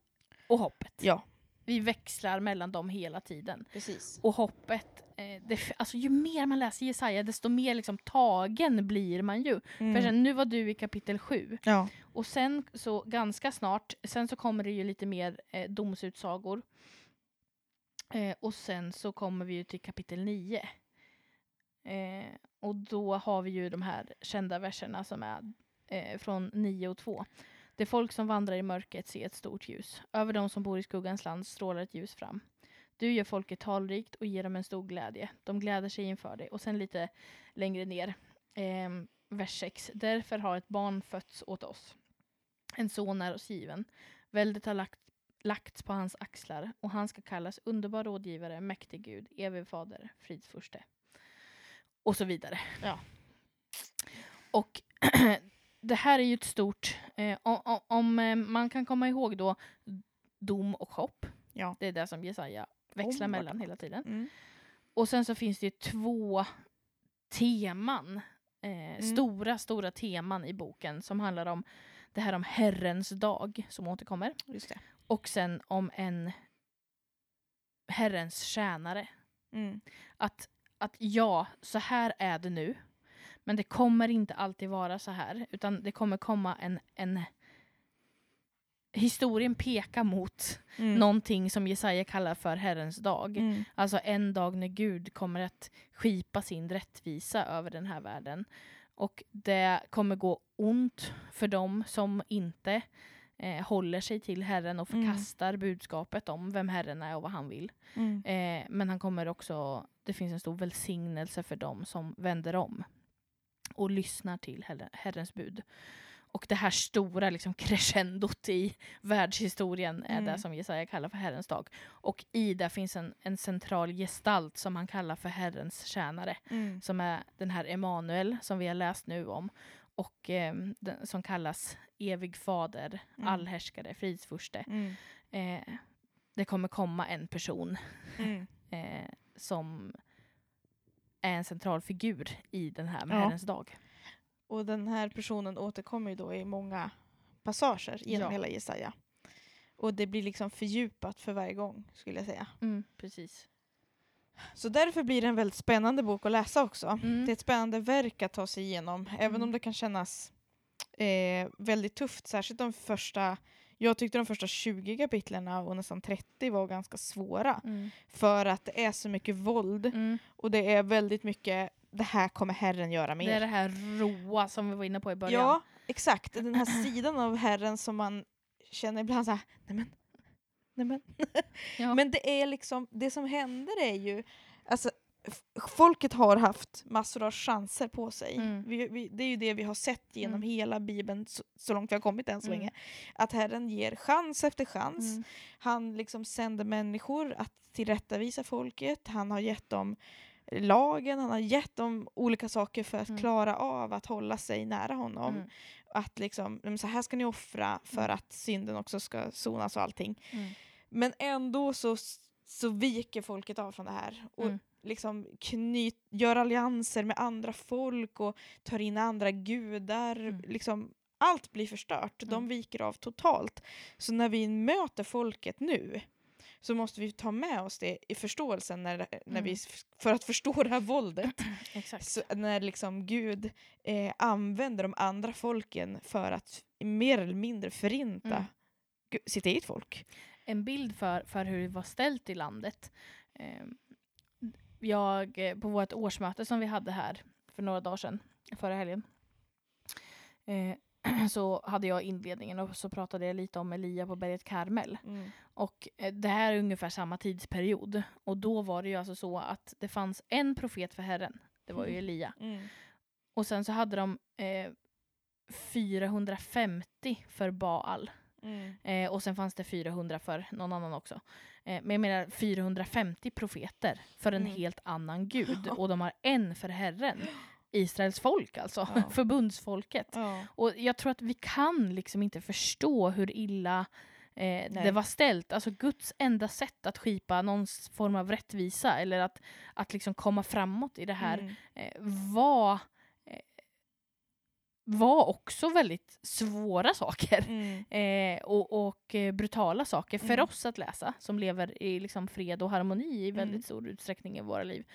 [0.47, 0.93] och hoppet.
[1.01, 1.23] Ja,
[1.65, 3.65] Vi växlar mellan dem hela tiden.
[3.73, 4.19] precis.
[4.23, 5.00] Och hoppet,
[5.47, 9.59] det, f- alltså ju mer man läser Jesaja desto mer liksom tagen blir man ju.
[9.77, 10.01] För Mm.
[10.01, 11.87] sen, nu var du i kapitel 7 Ja.
[12.01, 16.61] och sen så ganska snart, sen så kommer det ju lite mer eh, domsutsagor.
[18.13, 20.69] Eh, och sen så kommer vi ju till kapitel 9.
[21.83, 22.25] Eh,
[22.59, 25.53] och då har vi ju de här kända verserna som är
[25.87, 27.25] eh, från 9 och 2.
[27.75, 30.01] Det folk som vandrar i mörkret ser ett stort ljus.
[30.13, 32.39] Över de som bor i skuggans land strålar ett ljus fram.
[33.01, 35.29] Du gör folket talrikt och ger dem en stor glädje.
[35.43, 36.47] De gläder sig inför dig.
[36.47, 37.09] Och sen lite
[37.53, 38.13] längre ner,
[38.53, 38.89] eh,
[39.29, 39.91] vers 6.
[39.93, 41.95] Därför har ett barn fötts åt oss.
[42.75, 43.85] En son är oss given.
[44.29, 44.99] Väldet har lagt,
[45.39, 50.83] lagts på hans axlar och han ska kallas underbar rådgivare, mäktig Gud, evig fader, fridsfurste.
[52.03, 52.59] Och så vidare.
[52.81, 52.99] Ja.
[54.51, 54.81] Och
[55.79, 59.55] det här är ju ett stort, eh, om, om, eh, man kan komma ihåg då
[60.39, 61.25] dom och hopp.
[61.53, 61.75] Ja.
[61.79, 64.03] Det är det som Jesaja växlar Oh, mellan hela tiden.
[64.05, 64.29] Mm.
[64.93, 66.45] Och sen så finns det ju två
[67.29, 68.21] teman,
[68.61, 71.63] eh, stora, stora teman i boken som handlar om
[72.13, 74.33] det här om Herrens dag som återkommer.
[75.07, 76.31] Och sen om en
[77.87, 79.07] Herrens tjänare.
[79.51, 79.81] Mm.
[80.17, 82.75] Att, att ja, så här är det nu.
[83.43, 85.45] Men det kommer inte alltid vara så här.
[85.49, 87.19] Utan det kommer komma en, en
[88.93, 90.95] Historien pekar mot Mm.
[90.99, 93.37] någonting som Jesaja kallar för Herrens dag.
[93.37, 93.63] Mm.
[93.75, 98.45] Alltså en dag när Gud kommer att skipa sin rättvisa över den här världen.
[98.95, 102.81] Och det kommer gå ont för dem som inte
[103.37, 105.05] eh, håller sig till Herren och Mm.
[105.05, 107.71] förkastar budskapet om vem Herren är och vad han vill.
[107.93, 108.23] Mm.
[108.25, 112.83] Eh, men han kommer också, det finns en stor välsignelse för dem som vänder om
[113.75, 115.61] och lyssnar till Herre- Herrens bud.
[116.33, 120.25] Och det här stora liksom crescendot i världshistorien är Mm.
[120.25, 121.67] det som Jesaja kallar för Herrens dag.
[121.87, 126.37] Och i det finns en, en central gestalt som han kallar för Herrens tjänare.
[126.49, 126.81] Mm.
[126.81, 129.49] Som är den här Emanuel som vi har läst nu om.
[129.95, 133.27] Och eh, den, som kallas evig fader, Mm.
[133.27, 134.59] allhärskare, fridsfurste.
[134.67, 134.93] Mm.
[135.31, 135.73] Eh,
[136.33, 137.77] det kommer komma en person
[138.17, 138.47] Mm.
[138.69, 139.93] eh, som
[141.21, 143.21] är en central figur i den här med Ja.
[143.23, 143.77] Herrens dag.
[144.51, 146.91] Och den här personen återkommer ju då i många
[147.43, 148.29] passager genom Ja.
[148.31, 148.93] hela Jesaja.
[149.77, 152.47] Och det blir liksom fördjupat för varje gång, skulle jag säga.
[152.61, 153.47] Mm, precis.
[154.55, 156.87] Så därför blir det en väldigt spännande bok att läsa också.
[156.87, 157.25] Mm.
[157.25, 159.41] Det är ett spännande verk att ta sig igenom, även Mm.
[159.41, 160.33] om det kan kännas
[160.97, 163.37] eh, väldigt tufft, särskilt de första
[163.77, 167.61] jag tyckte de första 20 kapitlen och nästan 30 var ganska svåra.
[167.63, 167.89] Mm.
[168.07, 170.17] För att det är så mycket våld Mm.
[170.27, 173.25] och det är väldigt mycket det här kommer Herren göra mer.
[173.27, 175.41] Det är det här roa som vi var inne på i början.
[175.41, 176.33] Ja, exakt.
[176.33, 178.25] Den här sidan av Herren som man
[178.71, 179.91] känner ibland såhär, nämen,
[180.75, 181.01] nämen.
[181.77, 181.95] Ja.
[181.95, 184.23] Men det är liksom, det som händer är ju,
[184.65, 184.91] alltså
[185.69, 188.35] folket har haft massor av chanser på sig.
[188.35, 188.63] Mm.
[188.67, 190.49] Vi, vi, det är ju det vi har sett genom Mm.
[190.49, 192.59] hela bibeln så, så långt vi har kommit än så Mm.
[192.59, 192.71] länge.
[193.15, 195.11] Att Herren ger chans efter chans.
[195.11, 195.23] Mm.
[195.59, 199.07] Han liksom sänder människor att tillrättavisa folket.
[199.07, 199.95] Han har gett dem
[200.51, 203.19] lagen, han har gett dem olika saker för att Mm.
[203.21, 205.35] klara av att hålla sig nära honom.
[205.35, 205.49] Mm.
[205.93, 208.11] Att liksom, "Men så här ska ni offra för Mm.
[208.15, 210.19] att synden också ska sonas och allting.
[210.31, 210.49] Mm.
[210.89, 211.97] Men ändå så,
[212.45, 214.27] så viker folket av från det här.
[214.35, 214.59] Och Mm.
[214.83, 220.41] liksom knyt, gör allianser med andra folk och tar in andra gudar.
[220.47, 222.23] Liksom, allt blir förstört.
[222.25, 223.63] De viker av totalt.
[223.97, 226.01] Så när vi möter folket nu
[226.61, 229.43] så måste vi ta med oss det i förståelsen när, när Mm.
[229.43, 229.55] vi,
[229.99, 231.41] för att förstå det här våldet.
[232.01, 233.51] Så när liksom Gud
[233.83, 239.23] eh, använder de andra folken för att mer eller mindre förinta Mm.
[239.25, 240.05] sitt eget folk.
[240.45, 242.91] en bild för, för hur det var ställt i landet.
[243.33, 243.63] Eh,
[244.79, 247.23] jag, på vårt årsmöte som vi hade här
[247.55, 248.19] för några dagar sedan,
[248.59, 249.03] förra helgen,
[250.45, 250.75] eh,
[251.29, 254.97] så hade jag inledningen och så pratade jag lite om Elia på berget Karmel.
[255.53, 258.03] Och eh, det här är ungefär samma tidsperiod.
[258.23, 261.39] Och då var det ju alltså så att det fanns en profet för Herren.
[261.65, 261.97] Det var ju Mm.
[262.03, 262.33] Elia.
[262.39, 262.67] Mm.
[263.33, 264.71] Och sen så hade de eh,
[265.53, 268.11] 450 för Baal.
[268.43, 268.73] Mm.
[268.83, 271.21] Eh, och sen fanns det 400 för någon annan också.
[271.63, 274.55] Eh, men jag menar 450 profeter för en Mm.
[274.57, 275.67] helt annan gud.
[275.67, 277.21] Och de har en för Herren.
[277.71, 278.87] Israels folk alltså.
[278.95, 279.01] Ja.
[279.11, 280.07] Förbundsfolket.
[280.13, 280.45] Ja.
[280.55, 283.85] Och jag tror att vi kan liksom inte förstå hur illa
[284.35, 285.53] eh, det var ställt.
[285.53, 289.41] Alltså Guds enda sätt att skipa någon form av rättvisa eller att,
[289.73, 291.55] att liksom komma framåt i det här Mm.
[291.75, 291.91] eh,
[292.33, 292.73] var,
[293.25, 293.39] eh,
[294.83, 297.45] var också väldigt svåra saker.
[297.47, 297.85] Mm.
[297.91, 300.43] Eh, och och eh, brutala saker för Mm.
[300.43, 303.61] oss att läsa som lever i liksom, fred och harmoni i väldigt Mm.
[303.63, 304.85] stor utsträckning i våra liv.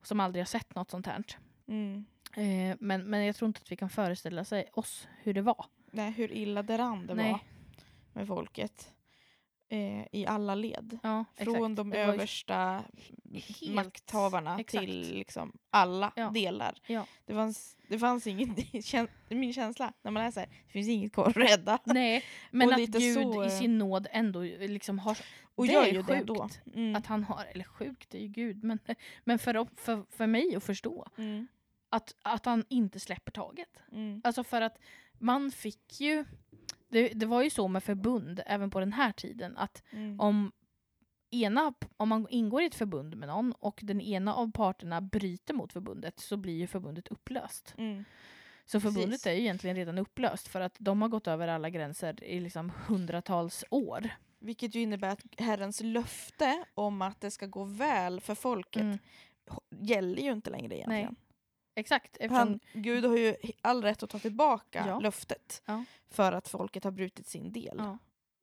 [0.00, 1.24] Och som aldrig har sett något sånt här.
[1.68, 2.04] Mm.
[2.36, 5.66] Eh, men, men jag tror inte att vi kan föreställa sig oss hur det var.
[5.90, 7.30] Nej, hur illa däran det Nej.
[7.32, 7.40] var
[8.12, 8.90] med folket.
[9.68, 10.98] Eh, I alla led.
[11.02, 11.76] Ja, Från exakt.
[11.76, 12.82] de översta
[13.32, 14.84] helt- makthavarna exakt.
[14.84, 16.30] till liksom alla Ja.
[16.30, 16.78] delar.
[16.86, 17.06] Ja.
[17.26, 21.28] Det, fanns, det fanns ingen, kän- min känsla när man läser, det finns inget kvar
[21.28, 21.78] att rädda.
[21.84, 25.18] Nej, men Och att Gud så, i eh, sin nåd ändå liksom har...
[25.56, 26.26] Och det gör ju sjukt.
[26.26, 26.48] då.
[26.74, 26.96] Mm.
[26.96, 28.78] Att han har, eller sjukt, det är ju Gud, men,
[29.24, 31.46] men för, för, för mig att förstå Mm.
[31.94, 33.68] Att, att han inte släpper taget.
[33.92, 34.20] Mm.
[34.24, 34.78] Alltså för att
[35.18, 36.24] man fick ju...
[36.88, 40.20] Det, det var ju så med förbund även på den här tiden att Mm.
[40.20, 40.52] om,
[41.30, 45.54] ena, om man ingår i ett förbund med någon och den ena av parterna bryter
[45.54, 47.74] mot förbundet så blir ju förbundet upplöst.
[47.78, 48.04] Mm.
[48.64, 49.26] Så förbundet Precis.
[49.26, 52.72] är ju egentligen redan upplöst för att de har gått över alla gränser i liksom
[52.86, 54.10] hundratals år.
[54.38, 58.98] Vilket ju innebär att Herrens löfte om att det ska gå väl för folket Mm.
[59.80, 61.16] gäller ju inte längre egentligen.
[61.74, 62.16] Exakt.
[62.16, 65.00] Eftersom, Han, Gud har ju all rätt att ta tillbaka Ja.
[65.00, 65.84] löftet Ja.
[66.10, 67.98] för att folket har brutit sin del ja.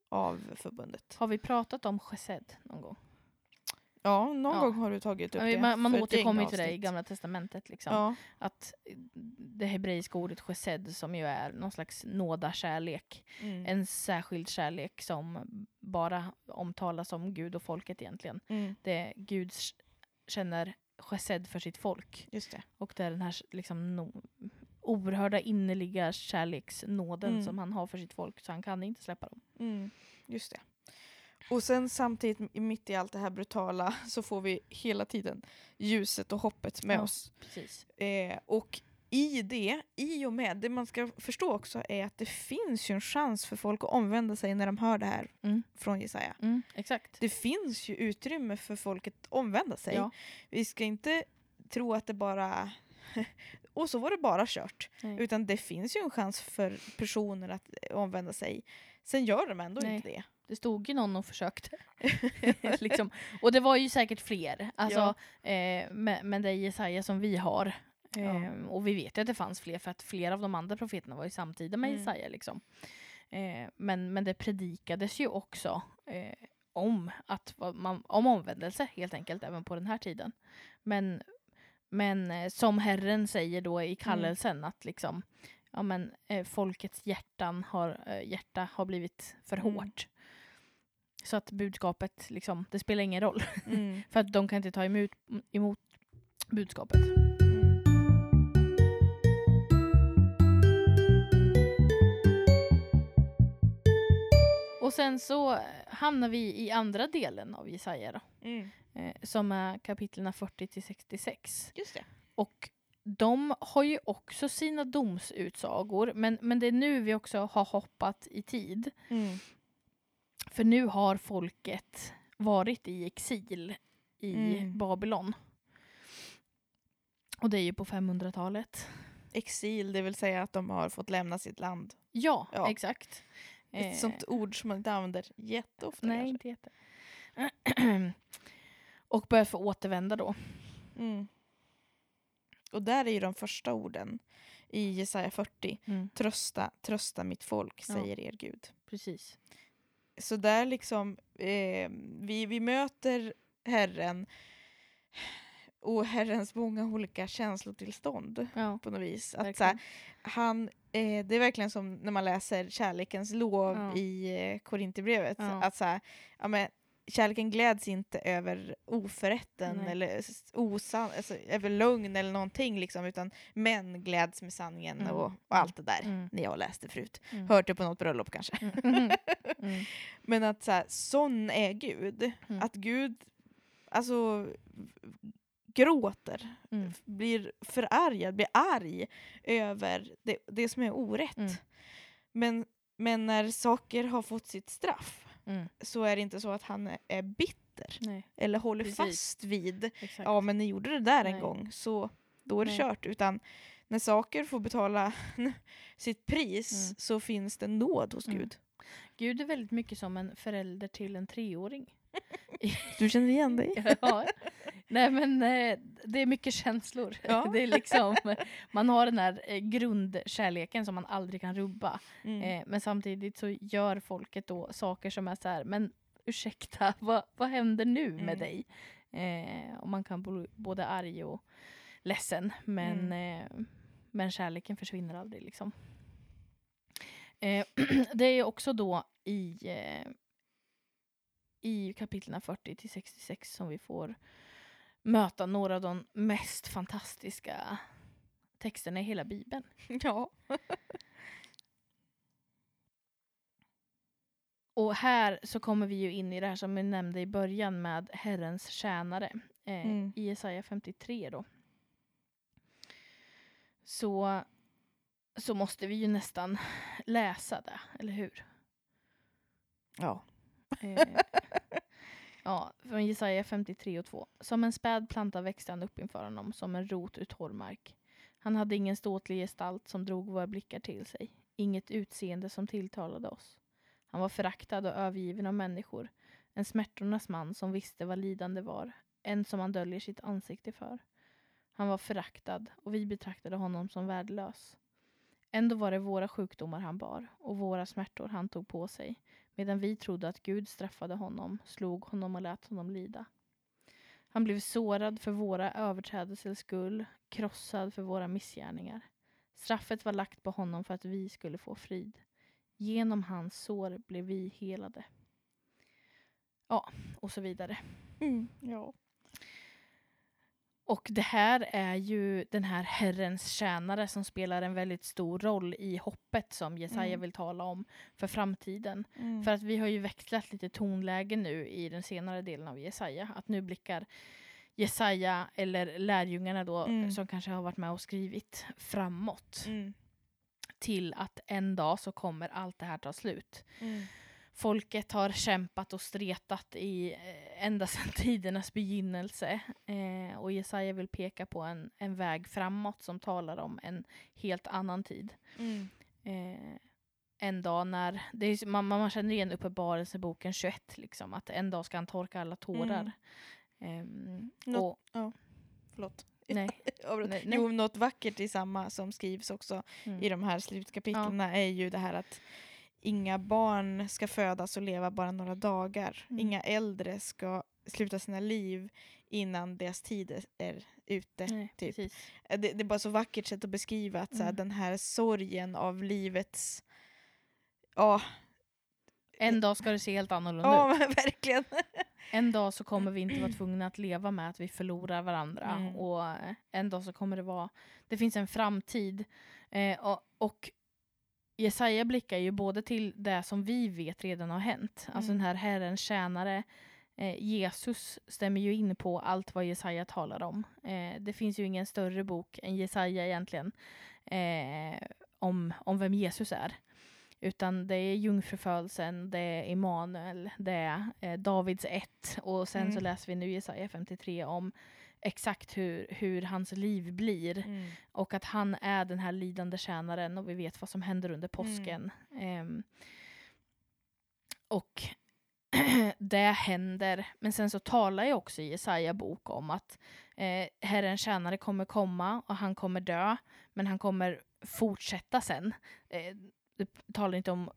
[0.08, 1.14] av förbundet.
[1.18, 2.96] Har vi pratat om chesed någon gång?
[4.04, 5.76] Ja, någon gång har du tagit upp det.
[5.76, 6.78] man återkommer till det i.
[6.78, 7.68] Gamla Testamentet.
[7.68, 8.16] Liksom.
[8.38, 8.74] Att
[9.38, 13.24] det hebreiska ordet chesed som ju är någon slags nådakärlek.
[13.40, 13.66] Mm.
[13.66, 15.38] En särskild kärlek som
[15.80, 18.40] bara omtalas om Gud och folket egentligen.
[18.48, 18.74] Mm.
[18.82, 19.52] Det Gud
[20.28, 22.28] känner chesed för sitt folk.
[22.32, 22.62] Just det.
[22.78, 24.22] Och det är den här liksom, no,
[24.80, 27.42] oerhörda innerliga kärleksnåden Mm.
[27.44, 28.40] som han har för sitt folk.
[28.40, 29.40] Så han kan inte släppa dem.
[29.58, 29.90] Mm.
[30.26, 30.60] Just det.
[31.50, 35.42] Och sen samtidigt i- mitt i allt det här brutala så får vi hela tiden
[35.78, 37.02] ljuset och hoppet med Ja.
[37.02, 37.32] oss.
[37.40, 37.84] Precis.
[37.90, 38.80] Eh, och
[39.12, 42.94] i det, i och med, det man ska förstå också är att det finns ju
[42.94, 45.62] en chans för folk att omvända sig när de hör det här Mm.
[45.74, 46.34] från Jesaja.
[46.42, 47.20] Mm, exakt.
[47.20, 49.94] Det finns ju utrymme för folket att omvända sig.
[49.94, 50.10] Ja.
[50.50, 51.24] Vi ska inte
[51.68, 52.70] tro att det bara...
[53.74, 54.88] och så var det bara kört.
[55.02, 55.16] Nej.
[55.20, 58.62] Utan det finns ju en chans för personer att omvända sig.
[59.04, 59.96] Sen gör de ändå Nej.
[59.96, 60.22] inte det.
[60.46, 61.76] Det stod ju någon och försökte.
[62.80, 63.10] liksom.
[63.42, 64.70] Och det var ju säkert fler.
[64.74, 67.72] Alltså, eh, men, men det är Jesaja som vi har.
[68.16, 68.66] Eh, Ja.
[68.68, 71.16] Och vi vet ju att det fanns fler för att flera av de andra profeterna
[71.16, 71.98] var ju samtida med Mm.
[72.00, 72.28] Jesaja.
[72.28, 72.60] Liksom.
[73.30, 76.34] Eh, men, men det predikades ju också eh,
[76.72, 80.32] om, att, man, om omvändelse helt enkelt även på den här tiden.
[80.82, 81.22] Men,
[81.90, 85.22] men eh, som Herren säger då i kallelsen att liksom
[85.70, 89.74] ja, men, eh, folkets hjärtan har, eh, hjärta har blivit för Mm.
[89.74, 90.08] hårt.
[91.24, 93.42] Så att budskapet, liksom, det spelar ingen roll.
[93.66, 94.02] Mm.
[94.10, 95.10] För att de kan inte ta emot,
[95.52, 95.78] emot
[96.50, 97.00] budskapet.
[104.92, 108.70] Och sen så hamnar vi i andra delen av Jesaja då, Mm.
[108.94, 111.72] eh, som är kapitlerna 40 till 66.
[111.74, 112.04] Just det.
[112.34, 112.70] Och
[113.02, 118.28] de har ju också sina domsutsagor, men, men det är nu vi också har hoppat
[118.30, 118.90] i tid.
[119.08, 119.38] Mm.
[120.50, 123.74] För nu har folket varit i exil
[124.18, 124.78] i Mm.
[124.78, 125.34] Babylon.
[127.40, 128.86] Och det är ju på 500-talet.
[129.32, 131.94] Exil, det vill säga att de har fått lämna sitt land.
[132.12, 132.70] Ja, Ja.
[132.70, 133.22] exakt.
[133.72, 136.28] Ett Eh, sånt ord som man inte använder jätteofta Nej, kanske.
[136.28, 138.12] inte jätte.
[139.08, 140.34] och börjat få återvända då.
[140.98, 141.28] Mm.
[142.72, 144.18] Och där är ju de första orden
[144.68, 145.78] i Jesaja 40.
[146.14, 147.94] Trösta, trösta mitt folk, Ja.
[147.94, 148.68] säger er Gud.
[148.86, 149.38] Precis.
[150.18, 154.26] Så där liksom, eh, vi, vi möter Herren
[155.82, 159.34] och Herrens många olika känslotillstånd Ja, på något vis.
[159.34, 159.64] Att, så
[160.22, 163.96] han, eh, det är verkligen som när man läser kärlekens lov Ja.
[163.96, 165.36] i eh, Korinthierbrevet.
[165.38, 165.62] Ja.
[165.64, 166.00] Att så här,
[166.38, 166.68] ja, men,
[167.06, 169.92] kärleken gläds inte över oförrätten Nej.
[169.92, 170.20] eller
[170.52, 175.14] osann, alltså, över lögn eller någonting liksom, utan män gläds med sanningen Mm.
[175.14, 176.00] och, och allt det där.
[176.04, 176.28] Mm.
[176.32, 177.20] När jag läste förut.
[177.30, 177.48] Mm.
[177.48, 178.56] Hört det på något bröllop kanske.
[178.84, 179.10] Mm.
[179.58, 179.84] Mm.
[180.22, 182.32] Men att så här, sån är Gud.
[182.48, 182.62] Mm.
[182.62, 183.24] Att Gud
[183.90, 184.46] alltså
[185.74, 186.92] gråter, Mm.
[187.04, 189.06] blir förargad, blir arg
[189.44, 191.36] över det, det som är orätt.
[191.38, 191.52] Mm.
[192.32, 192.64] Men,
[192.96, 195.68] men när saker har fått sitt straff Mm.
[195.80, 198.96] så är det inte så att han är, bitter Nej, eller håller Precis.
[198.96, 200.18] fast vid exakt.
[200.26, 201.40] ja men ni gjorde det där en Nej.
[201.40, 202.10] gång så
[202.44, 202.78] då är det Nej.
[202.78, 203.06] kört.
[203.06, 203.40] Utan
[203.88, 205.12] när saker får betala
[205.96, 206.94] sitt pris Mm.
[206.98, 208.38] så finns det nåd hos Mm.
[208.38, 208.56] Gud.
[209.16, 211.94] Gud är väldigt mycket som en förälder till en treåring.
[212.98, 213.96] Du känner igen dig?
[214.00, 214.26] Ja.
[214.92, 217.16] Nej men eh, det är mycket känslor.
[217.22, 217.46] Ja.
[217.52, 218.16] Det är liksom,
[218.70, 222.00] man har den här eh, grundkärleken som man aldrig kan rubba.
[222.24, 222.42] Mm.
[222.42, 225.92] Eh, men samtidigt så gör folket då saker som är så här, men
[226.26, 228.24] ursäkta, vad, vad händer nu Mm.
[228.26, 228.64] med dig?
[229.80, 231.42] Och man kan bli både arg och
[232.02, 233.66] ledsen, men, Mm.
[234.10, 235.42] men kärleken försvinner aldrig.
[235.42, 235.72] Liksom.
[238.14, 239.58] Det är också då i,
[241.60, 244.14] i kapitlen 40 till 66 som vi får
[245.02, 247.78] möta några av de mest fantastiska
[248.58, 249.62] texterna i hela bibeln.
[250.02, 250.30] Ja.
[254.74, 257.82] Och här så kommer vi ju in i det här som vi nämnde i början
[257.82, 259.26] med Herrens tjänare.
[259.64, 260.12] Eh, Mm.
[260.16, 261.44] I Jesaja 53 då.
[263.84, 264.42] Så,
[265.36, 266.58] så måste vi ju nästan
[267.06, 268.44] läsa det, eller hur?
[269.98, 270.24] Ja.
[270.80, 271.20] Eh,
[272.42, 274.26] ja, från Jesaja 53 och 2.
[274.40, 277.96] Som en späd planta växte han upp inför honom, som en rot ur torr mark.
[278.38, 283.28] Han hade ingen ståtlig gestalt som drog våra blickar till sig, inget utseende som tilltalade
[283.28, 283.58] oss.
[284.10, 286.08] Han var föraktad och övergiven av människor,
[286.54, 290.98] en smärtornas man som visste vad lidande var, en som han döljer sitt ansikte för.
[291.72, 294.76] Han var föraktad och vi betraktade honom som värdelös.
[295.50, 299.16] Ändå var det våra sjukdomar han bar och våra smärtor han tog på sig
[299.54, 303.24] medan vi trodde att Gud straffade honom, slog honom och lät honom lida.
[304.28, 309.00] Han blev sårad för våra överträdelsers skull, krossad för våra missgärningar.
[309.54, 312.18] Straffet var lagt på honom för att vi skulle få frid.
[312.76, 315.04] Genom hans sår blev vi helade.
[316.68, 317.78] Ja, och så vidare.
[318.20, 318.48] Mm.
[318.60, 318.92] ja.
[320.92, 325.74] Och det här är ju den här Herrens tjänare som spelar en väldigt stor roll
[325.78, 327.20] i hoppet som Jesaja Mm.
[327.20, 327.84] vill tala om
[328.16, 329.04] för framtiden.
[329.16, 329.42] Mm.
[329.44, 333.28] För att vi har ju växlat lite tonläge nu i den senare delen av Jesaja.
[333.36, 334.06] Att nu blickar
[334.74, 337.10] Jesaja, eller lärjungarna då, Mm.
[337.10, 339.64] som kanske har varit med och skrivit framåt.
[339.66, 339.92] Mm.
[340.78, 343.64] Till att en dag så kommer allt det här ta slut.
[343.80, 344.02] Mm.
[344.54, 347.18] Folket har kämpat och stretat i eh,
[347.62, 349.60] ända sedan tidernas begynnelse.
[349.86, 354.66] Eh, och Jesaja vill peka på en, en väg framåt som talar om en helt
[354.66, 355.32] annan tid.
[355.58, 355.88] Mm.
[356.22, 356.76] Eh,
[357.38, 361.86] en dag när, det är, man, man känner igen Uppenbarelseboken 21, liksom, att en dag
[361.86, 363.12] ska han torka alla tårar.
[363.80, 365.32] Ehm, Nå- och,
[365.94, 366.26] Förlåt.
[366.48, 366.68] nej.
[367.28, 367.42] Nej.
[367.44, 371.90] Jo, något vackert i samma som skrivs också mm, i de här slutkapitlerna är ju
[371.90, 372.40] det här att
[373.02, 376.26] inga barn ska födas och leva bara några dagar.
[376.30, 376.40] Mm.
[376.40, 378.88] Inga äldre ska sluta sina liv
[379.28, 381.46] innan deras tid är- ute.
[381.46, 381.98] Nej, typ.
[381.98, 382.08] Eh,
[382.48, 384.56] Det, det är bara så vackert sätt att beskriva att så här, Mm.
[384.56, 386.84] den här sorgen av livets...
[387.96, 388.20] Ja,
[389.38, 390.98] En dag ska det se helt annorlunda ja ut.
[390.98, 391.64] men verkligen.
[392.34, 395.76] En dag så kommer vi inte vara tvungna att leva med att vi förlorar varandra.
[395.76, 395.96] Mm.
[395.96, 397.68] Och eh, en dag så kommer det vara,
[398.08, 399.24] det finns en framtid.
[399.70, 400.70] Eh, och, och
[401.62, 405.08] Jesaja blickar ju både till det som vi vet redan har hänt.
[405.12, 405.38] Alltså Mm.
[405.38, 406.62] den här Herrens tjänare.
[407.16, 410.64] Eh, Jesus stämmer ju in på allt vad Jesaja talar om.
[410.84, 413.72] Eh, det finns ju ingen större bok än Jesaja egentligen.
[414.24, 414.98] Eh,
[415.38, 416.72] om, om vem Jesus är.
[417.40, 422.98] Utan det är jungfrufödelsen, det är Immanuel, det är eh, Davids ett och sen så
[422.98, 423.02] Mm.
[423.02, 424.72] läser vi nu Jesaja 53 om
[425.22, 427.90] exakt hur, hur hans liv blir Mm.
[428.12, 431.48] och att han är den här lidande tjänaren och vi vet vad som händer under
[431.48, 432.10] påsken.
[432.40, 432.82] Ehm,
[434.68, 435.02] och
[436.18, 439.98] det händer, men sen så talar jag också i Jesaja bok om att
[440.36, 443.36] eh, Herrens tjänare kommer komma och han kommer dö,
[443.72, 445.74] men han kommer fortsätta sen.
[446.08, 446.36] Eh,
[446.76, 447.70] det talar inte om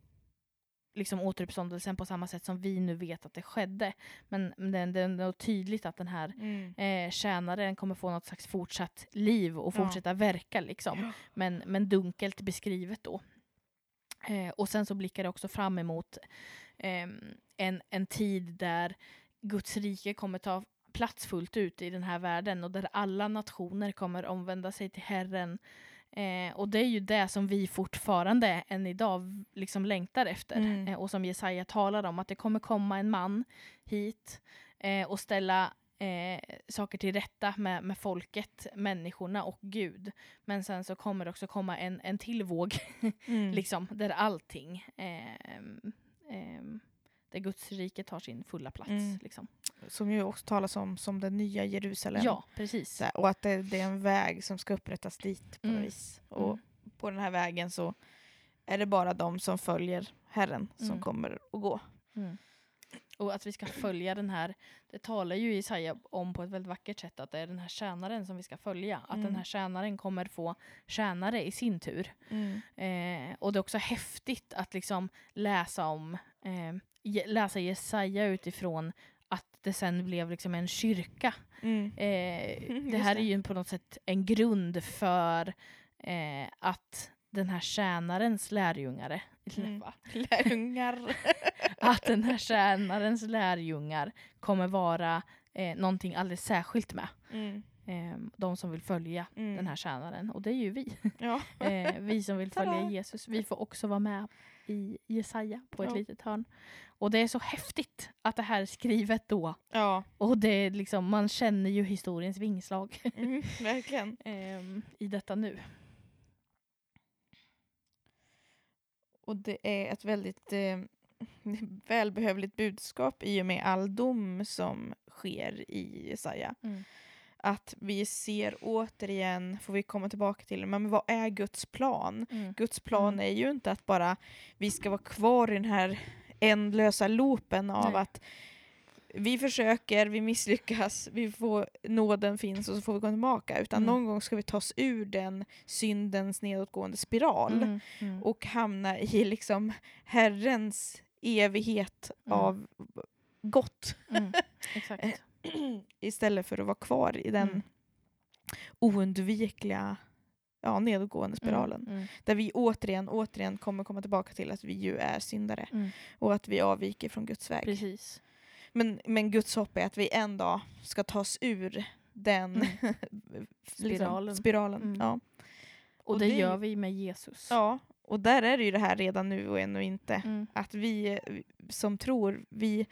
[0.96, 3.94] liksom återuppståndelsen på samma sätt som vi nu vet att det skedde.
[4.30, 6.74] Men det, det är ändå tydligt att den här Mm.
[6.78, 9.86] eh, tjänaren kommer få något slags fortsatt liv och Ja.
[9.86, 11.14] fortsätta verka liksom.
[11.34, 13.22] Men, men dunkelt beskrivet då.
[14.28, 16.18] Eh, och sen så blickar det också fram emot
[16.78, 17.20] ehm,
[17.58, 18.96] en, en tid där
[19.42, 23.92] Guds rike kommer ta plats fullt ut i den här världen och där alla nationer
[23.92, 25.58] kommer omvända sig till Herren.
[26.16, 30.56] Eh, och det är ju det som vi fortfarande än idag liksom längtar efter.
[30.56, 30.88] Mm.
[30.88, 33.44] Eh, och som Jesaja talar om, att det kommer komma en man
[33.86, 34.42] hit
[34.80, 40.12] eh, och ställa eh, saker till rätta med, med folket, människorna och Gud.
[40.46, 42.76] Men sen så kommer det också komma en, en till våg,
[43.28, 43.52] Mm.
[43.54, 45.92] liksom, där allting, ehm,
[46.30, 46.80] ehm,
[47.30, 48.90] där Guds rike tar sin fulla plats.
[48.90, 49.20] Mm.
[49.22, 49.48] Liksom.
[49.88, 52.22] Som ju också talas om som det nya Jerusalem.
[52.26, 53.00] Ja, precis.
[53.00, 55.82] Här, och att det, det är en väg som ska upprättas dit på Mm.
[55.82, 56.22] vis.
[56.30, 56.60] Och Mm.
[56.98, 57.94] på den här vägen så
[58.66, 61.02] är det bara de som följer Herren som Mm.
[61.02, 61.80] kommer att gå.
[62.16, 62.38] Mm.
[63.18, 64.54] Och att vi ska följa den här,
[64.92, 67.68] det talar ju Jesaja om på ett väldigt vackert sätt, att det är den här
[67.68, 68.98] tjänaren som vi ska följa.
[68.98, 69.24] Att Mm.
[69.26, 70.56] den här tjänaren kommer få
[70.88, 72.14] tjänare i sin tur.
[72.76, 76.76] Eh, och det är också häftigt att liksom läsa om, eh,
[77.26, 78.92] läsa Jesaja utifrån
[79.66, 81.34] det sen blev liksom en kyrka.
[81.62, 81.92] Mm.
[81.98, 83.22] Eh, Mm, det här det.
[83.22, 85.54] är ju på något sätt en grund för
[86.00, 89.22] eh, att den här tjänarens lärjungare,
[89.58, 89.84] Mm.
[90.14, 91.16] Lärjungar.
[91.82, 95.22] att den här tjänarens lärjungar kommer vara
[95.54, 97.08] eh, någonting alldeles särskilt med.
[97.32, 97.64] Mm.
[97.88, 99.56] Eh, de som vill följa Mm.
[99.56, 100.30] den här tjänaren.
[100.32, 100.98] Och det är ju vi.
[101.18, 101.42] Ja.
[101.60, 102.90] Eh, vi som vill följa!
[102.90, 103.28] Jesus.
[103.28, 104.28] Vi får också vara med
[104.70, 105.96] i Jesaja på ett Ja.
[105.96, 106.46] litet hörn.
[106.98, 109.56] Och det är så häftigt att det här är skrivet då.
[109.72, 114.18] ja, Och det är liksom, man känner ju historiens vingslag mm, verkligen.
[114.26, 115.60] ehm, i detta nu.
[119.22, 120.80] Och det är ett väldigt eh,
[121.88, 126.56] välbehövligt budskap i och med all dom som sker i Jesaja.
[126.62, 126.84] Mm.
[127.46, 132.26] Att vi ser återigen, får vi komma tillbaka till, men vad är Guds plan?
[132.32, 132.54] Mm.
[132.54, 133.26] Guds plan Mm.
[133.26, 134.18] är ju inte att bara
[134.58, 136.00] vi ska vara kvar i den här
[136.40, 138.02] ändlösa loopen av Nej.
[138.02, 138.22] att
[139.14, 143.60] vi försöker, vi misslyckas, vi får, nåden finns och så får vi gå tillbaka.
[143.60, 143.96] Utan Mm.
[143.96, 147.80] någon gång ska vi ta oss ur den syndens nedåtgående spiral Mm.
[148.00, 148.24] Mm.
[148.24, 152.40] och hamna i liksom Herrens evighet Mm.
[152.40, 152.68] av
[153.42, 153.96] gott.
[154.76, 155.04] Exakt.
[156.00, 157.62] istället för att vara kvar i den Mm.
[158.80, 159.98] oundvikliga
[160.62, 161.82] ja, nedåtgående spiralen.
[161.82, 161.94] Mm.
[161.96, 162.08] Mm.
[162.24, 165.90] Där vi återigen, återigen kommer komma tillbaka till att vi ju är syndare Mm.
[166.20, 167.64] och att vi avviker från Guds väg.
[167.64, 168.22] Precis.
[168.74, 172.68] Men, men Guds hopp är att vi en dag ska tas ur den Mm.
[173.68, 174.26] Spiralen.
[174.26, 174.82] Liksom, spiralen.
[174.82, 174.96] Mm.
[175.00, 175.20] Ja.
[175.98, 177.48] Och, Och det, det- gör vi med Jesus.
[177.52, 180.14] ja, och där är det ju det här redan nu och ännu inte.
[180.26, 180.48] Mm.
[180.54, 181.20] Att vi
[181.70, 182.86] som tror, vi,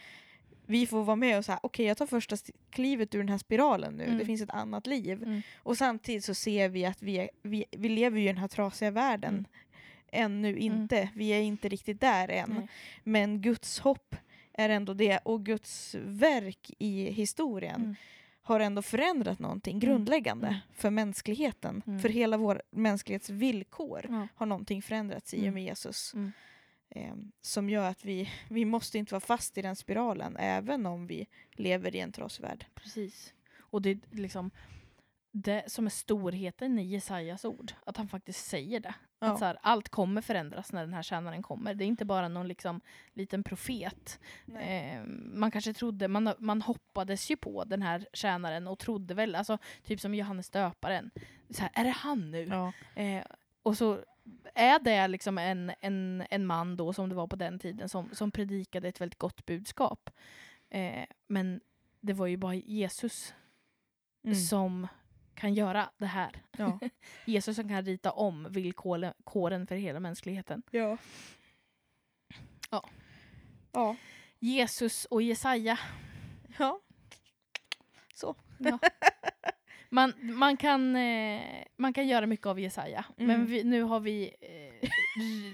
[0.66, 3.38] vi får vara med och säga okej jag tar första st- klivet ur den här
[3.38, 4.18] spiralen nu, Mm.
[4.18, 5.24] det finns ett annat liv.
[5.24, 5.42] Mm.
[5.58, 8.92] Och samtidigt så ser vi att vi, är, vi, vi lever i den här trasiga
[8.92, 9.34] världen.
[9.34, 9.46] Mm.
[10.12, 12.50] Ännu inte, vi är inte riktigt där än.
[12.58, 12.68] Nej.
[13.04, 14.16] Men Guds hopp
[14.54, 17.96] är ändå det och Guds verk i historien Mm.
[18.42, 20.60] har ändå förändrat någonting grundläggande Mm.
[20.74, 21.82] för mänskligheten.
[21.88, 22.00] Mm.
[22.00, 25.54] För hela vår mänsklighets villkor har någonting förändrats i och Mm.
[25.54, 26.14] med Jesus.
[26.96, 31.08] Eh, som gör att vi, vi måste inte vara fast i den spiralen även om
[31.08, 32.66] vi lever i en trasig värld.
[32.76, 33.34] Precis.
[33.60, 34.52] Och det är liksom
[35.32, 37.72] det som är storheten i Jesajas ord.
[37.86, 38.96] Att han faktiskt säger det.
[39.20, 39.32] Ja.
[39.32, 41.74] Att så här, allt kommer förändras när den här tjänaren kommer.
[41.74, 42.82] Det är inte bara någon liksom,
[43.14, 44.20] liten profet.
[44.60, 49.36] Eh, man kanske trodde, man, man hoppades ju på den här tjänaren och trodde väl,
[49.36, 51.12] alltså typ som Johannes döparen.
[51.50, 52.44] Så här, är det han nu?
[52.46, 52.74] Ja.
[53.02, 53.24] Eh,
[53.64, 54.04] och så
[54.54, 58.10] är det liksom en, en, en man då, som det var på den tiden, som,
[58.14, 60.10] som predikade ett väldigt gott budskap.
[60.70, 61.62] Eh, men
[62.00, 63.34] det var ju bara Jesus
[64.26, 64.36] Mm.
[64.36, 64.88] som
[65.34, 66.44] kan göra det här.
[66.58, 66.80] Ja.
[67.26, 70.64] Jesus som kan rita om villkoren för hela mänskligheten.
[70.72, 70.98] ja.
[72.72, 72.90] Ja.
[73.72, 73.96] Ja.
[74.40, 75.80] Jesus och Jesaja.
[76.58, 76.80] Ja.
[78.16, 78.36] Så.
[78.58, 78.80] Ja.
[79.94, 81.42] Man, man, kan, eh,
[81.78, 83.28] man kan göra mycket av Jesaja, Mm.
[83.28, 84.90] men vi, nu har vi eh,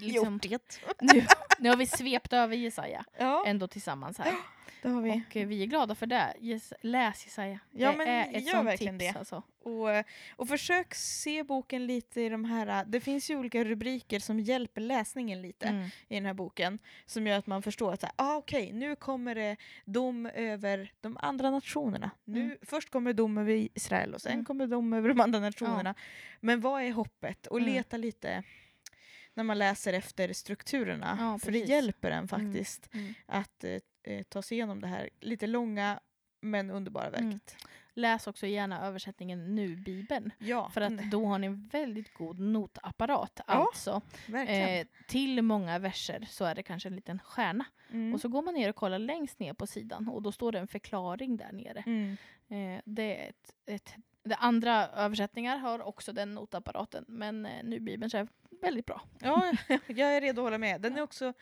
[0.00, 0.68] liksom, Gjort
[0.98, 1.14] det.
[1.14, 1.24] nu,
[1.58, 4.32] nu har vi svept över Jesaja Ja, ändå tillsammans här.
[4.82, 5.10] det har vi.
[5.30, 6.34] Och eh, vi är glada för det.
[6.40, 7.58] Jes, läs Jesaja.
[7.70, 9.12] Ja, det men är ett gör sånt verkligen tips.
[9.12, 9.18] det.
[9.18, 9.42] Alltså.
[9.62, 9.88] Och,
[10.36, 12.84] och försök se boken lite i de här...
[12.84, 15.88] Det finns ju olika rubriker som hjälper läsningen lite Mm.
[16.08, 16.78] i den här boken.
[17.06, 20.92] Som gör att man förstår att så här, ah, okej, nu kommer det dom över
[21.00, 22.10] de andra nationerna.
[22.24, 22.56] Nu, Mm.
[22.62, 24.44] Först kommer dom över Israel och sen Mm.
[24.44, 25.94] kommer dom över de andra nationerna.
[26.40, 27.46] Men vad är hoppet?
[27.46, 27.72] Och Mm.
[27.74, 28.42] leta lite
[29.34, 31.16] när man läser efter strukturerna.
[31.20, 33.14] Ja, för det hjälper en faktiskt Mm.
[33.26, 36.00] att eh, eh, ta sig igenom det här lite långa
[36.40, 37.30] men underbara Mm.
[37.30, 37.56] verket.
[37.94, 40.32] Läs också gärna översättningen Nu-bibeln.
[40.38, 43.40] Ja, För att mm, då har ni en väldigt god notapparat.
[43.46, 44.00] Ja, Alltså,
[44.48, 47.64] eh, till många verser så är det kanske en liten stjärna.
[47.90, 48.14] Mm.
[48.14, 50.58] Och så går man ner och kollar längst ner på sidan och då står det
[50.58, 51.82] en förklaring där nere.
[51.86, 52.16] Mm.
[52.48, 58.10] Eh, det är ett, ett, det andra översättningar har också den notapparaten men eh, Nu-bibeln
[58.16, 58.28] är
[58.62, 59.02] väldigt bra.
[59.20, 59.52] Ja,
[59.86, 60.80] jag är redo att hålla med.
[60.80, 61.32] Den är också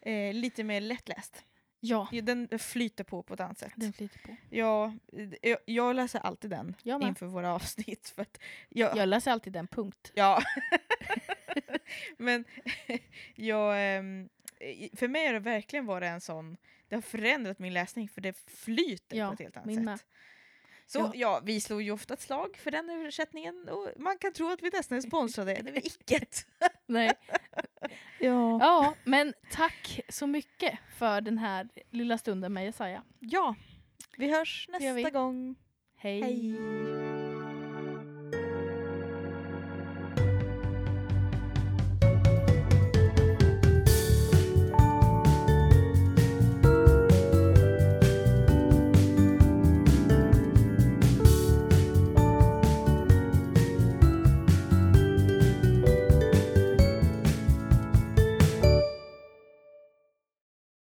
[0.00, 1.44] eh, lite mer lättläst.
[1.86, 3.72] Ja, Den flyter på på ett annat sätt.
[3.76, 4.36] den flyter på.
[4.50, 4.94] Ja,
[5.42, 7.08] jag, jag läser alltid den Jag med.
[7.08, 8.08] inför våra avsnitt.
[8.14, 10.12] För att jag, Jag läser alltid den punkt.
[10.14, 10.42] Ja.
[12.16, 12.44] Men
[13.34, 14.28] jag, ehm,
[14.96, 16.56] för mig har det verkligen varit en sån,
[16.88, 19.84] det har förändrat min läsning för det flyter Ja, på ett helt annat sätt.
[19.84, 19.98] med.
[20.86, 21.12] Så Ja.
[21.14, 21.40] ja.
[21.44, 24.70] vi slår ju ofta ett slag för den översättningen och man kan tro att vi
[24.72, 26.26] nästan är sponsrade, det är vi icke.
[26.86, 27.12] Nej.
[28.20, 28.58] Ja.
[28.60, 33.02] Ja, men tack så mycket för den här lilla stunden med Jesaja.
[33.18, 33.54] ja,
[34.16, 35.02] vi hörs gör vi.
[35.02, 35.54] nästa gång.
[35.96, 36.22] Hej.
[36.22, 37.13] Hej.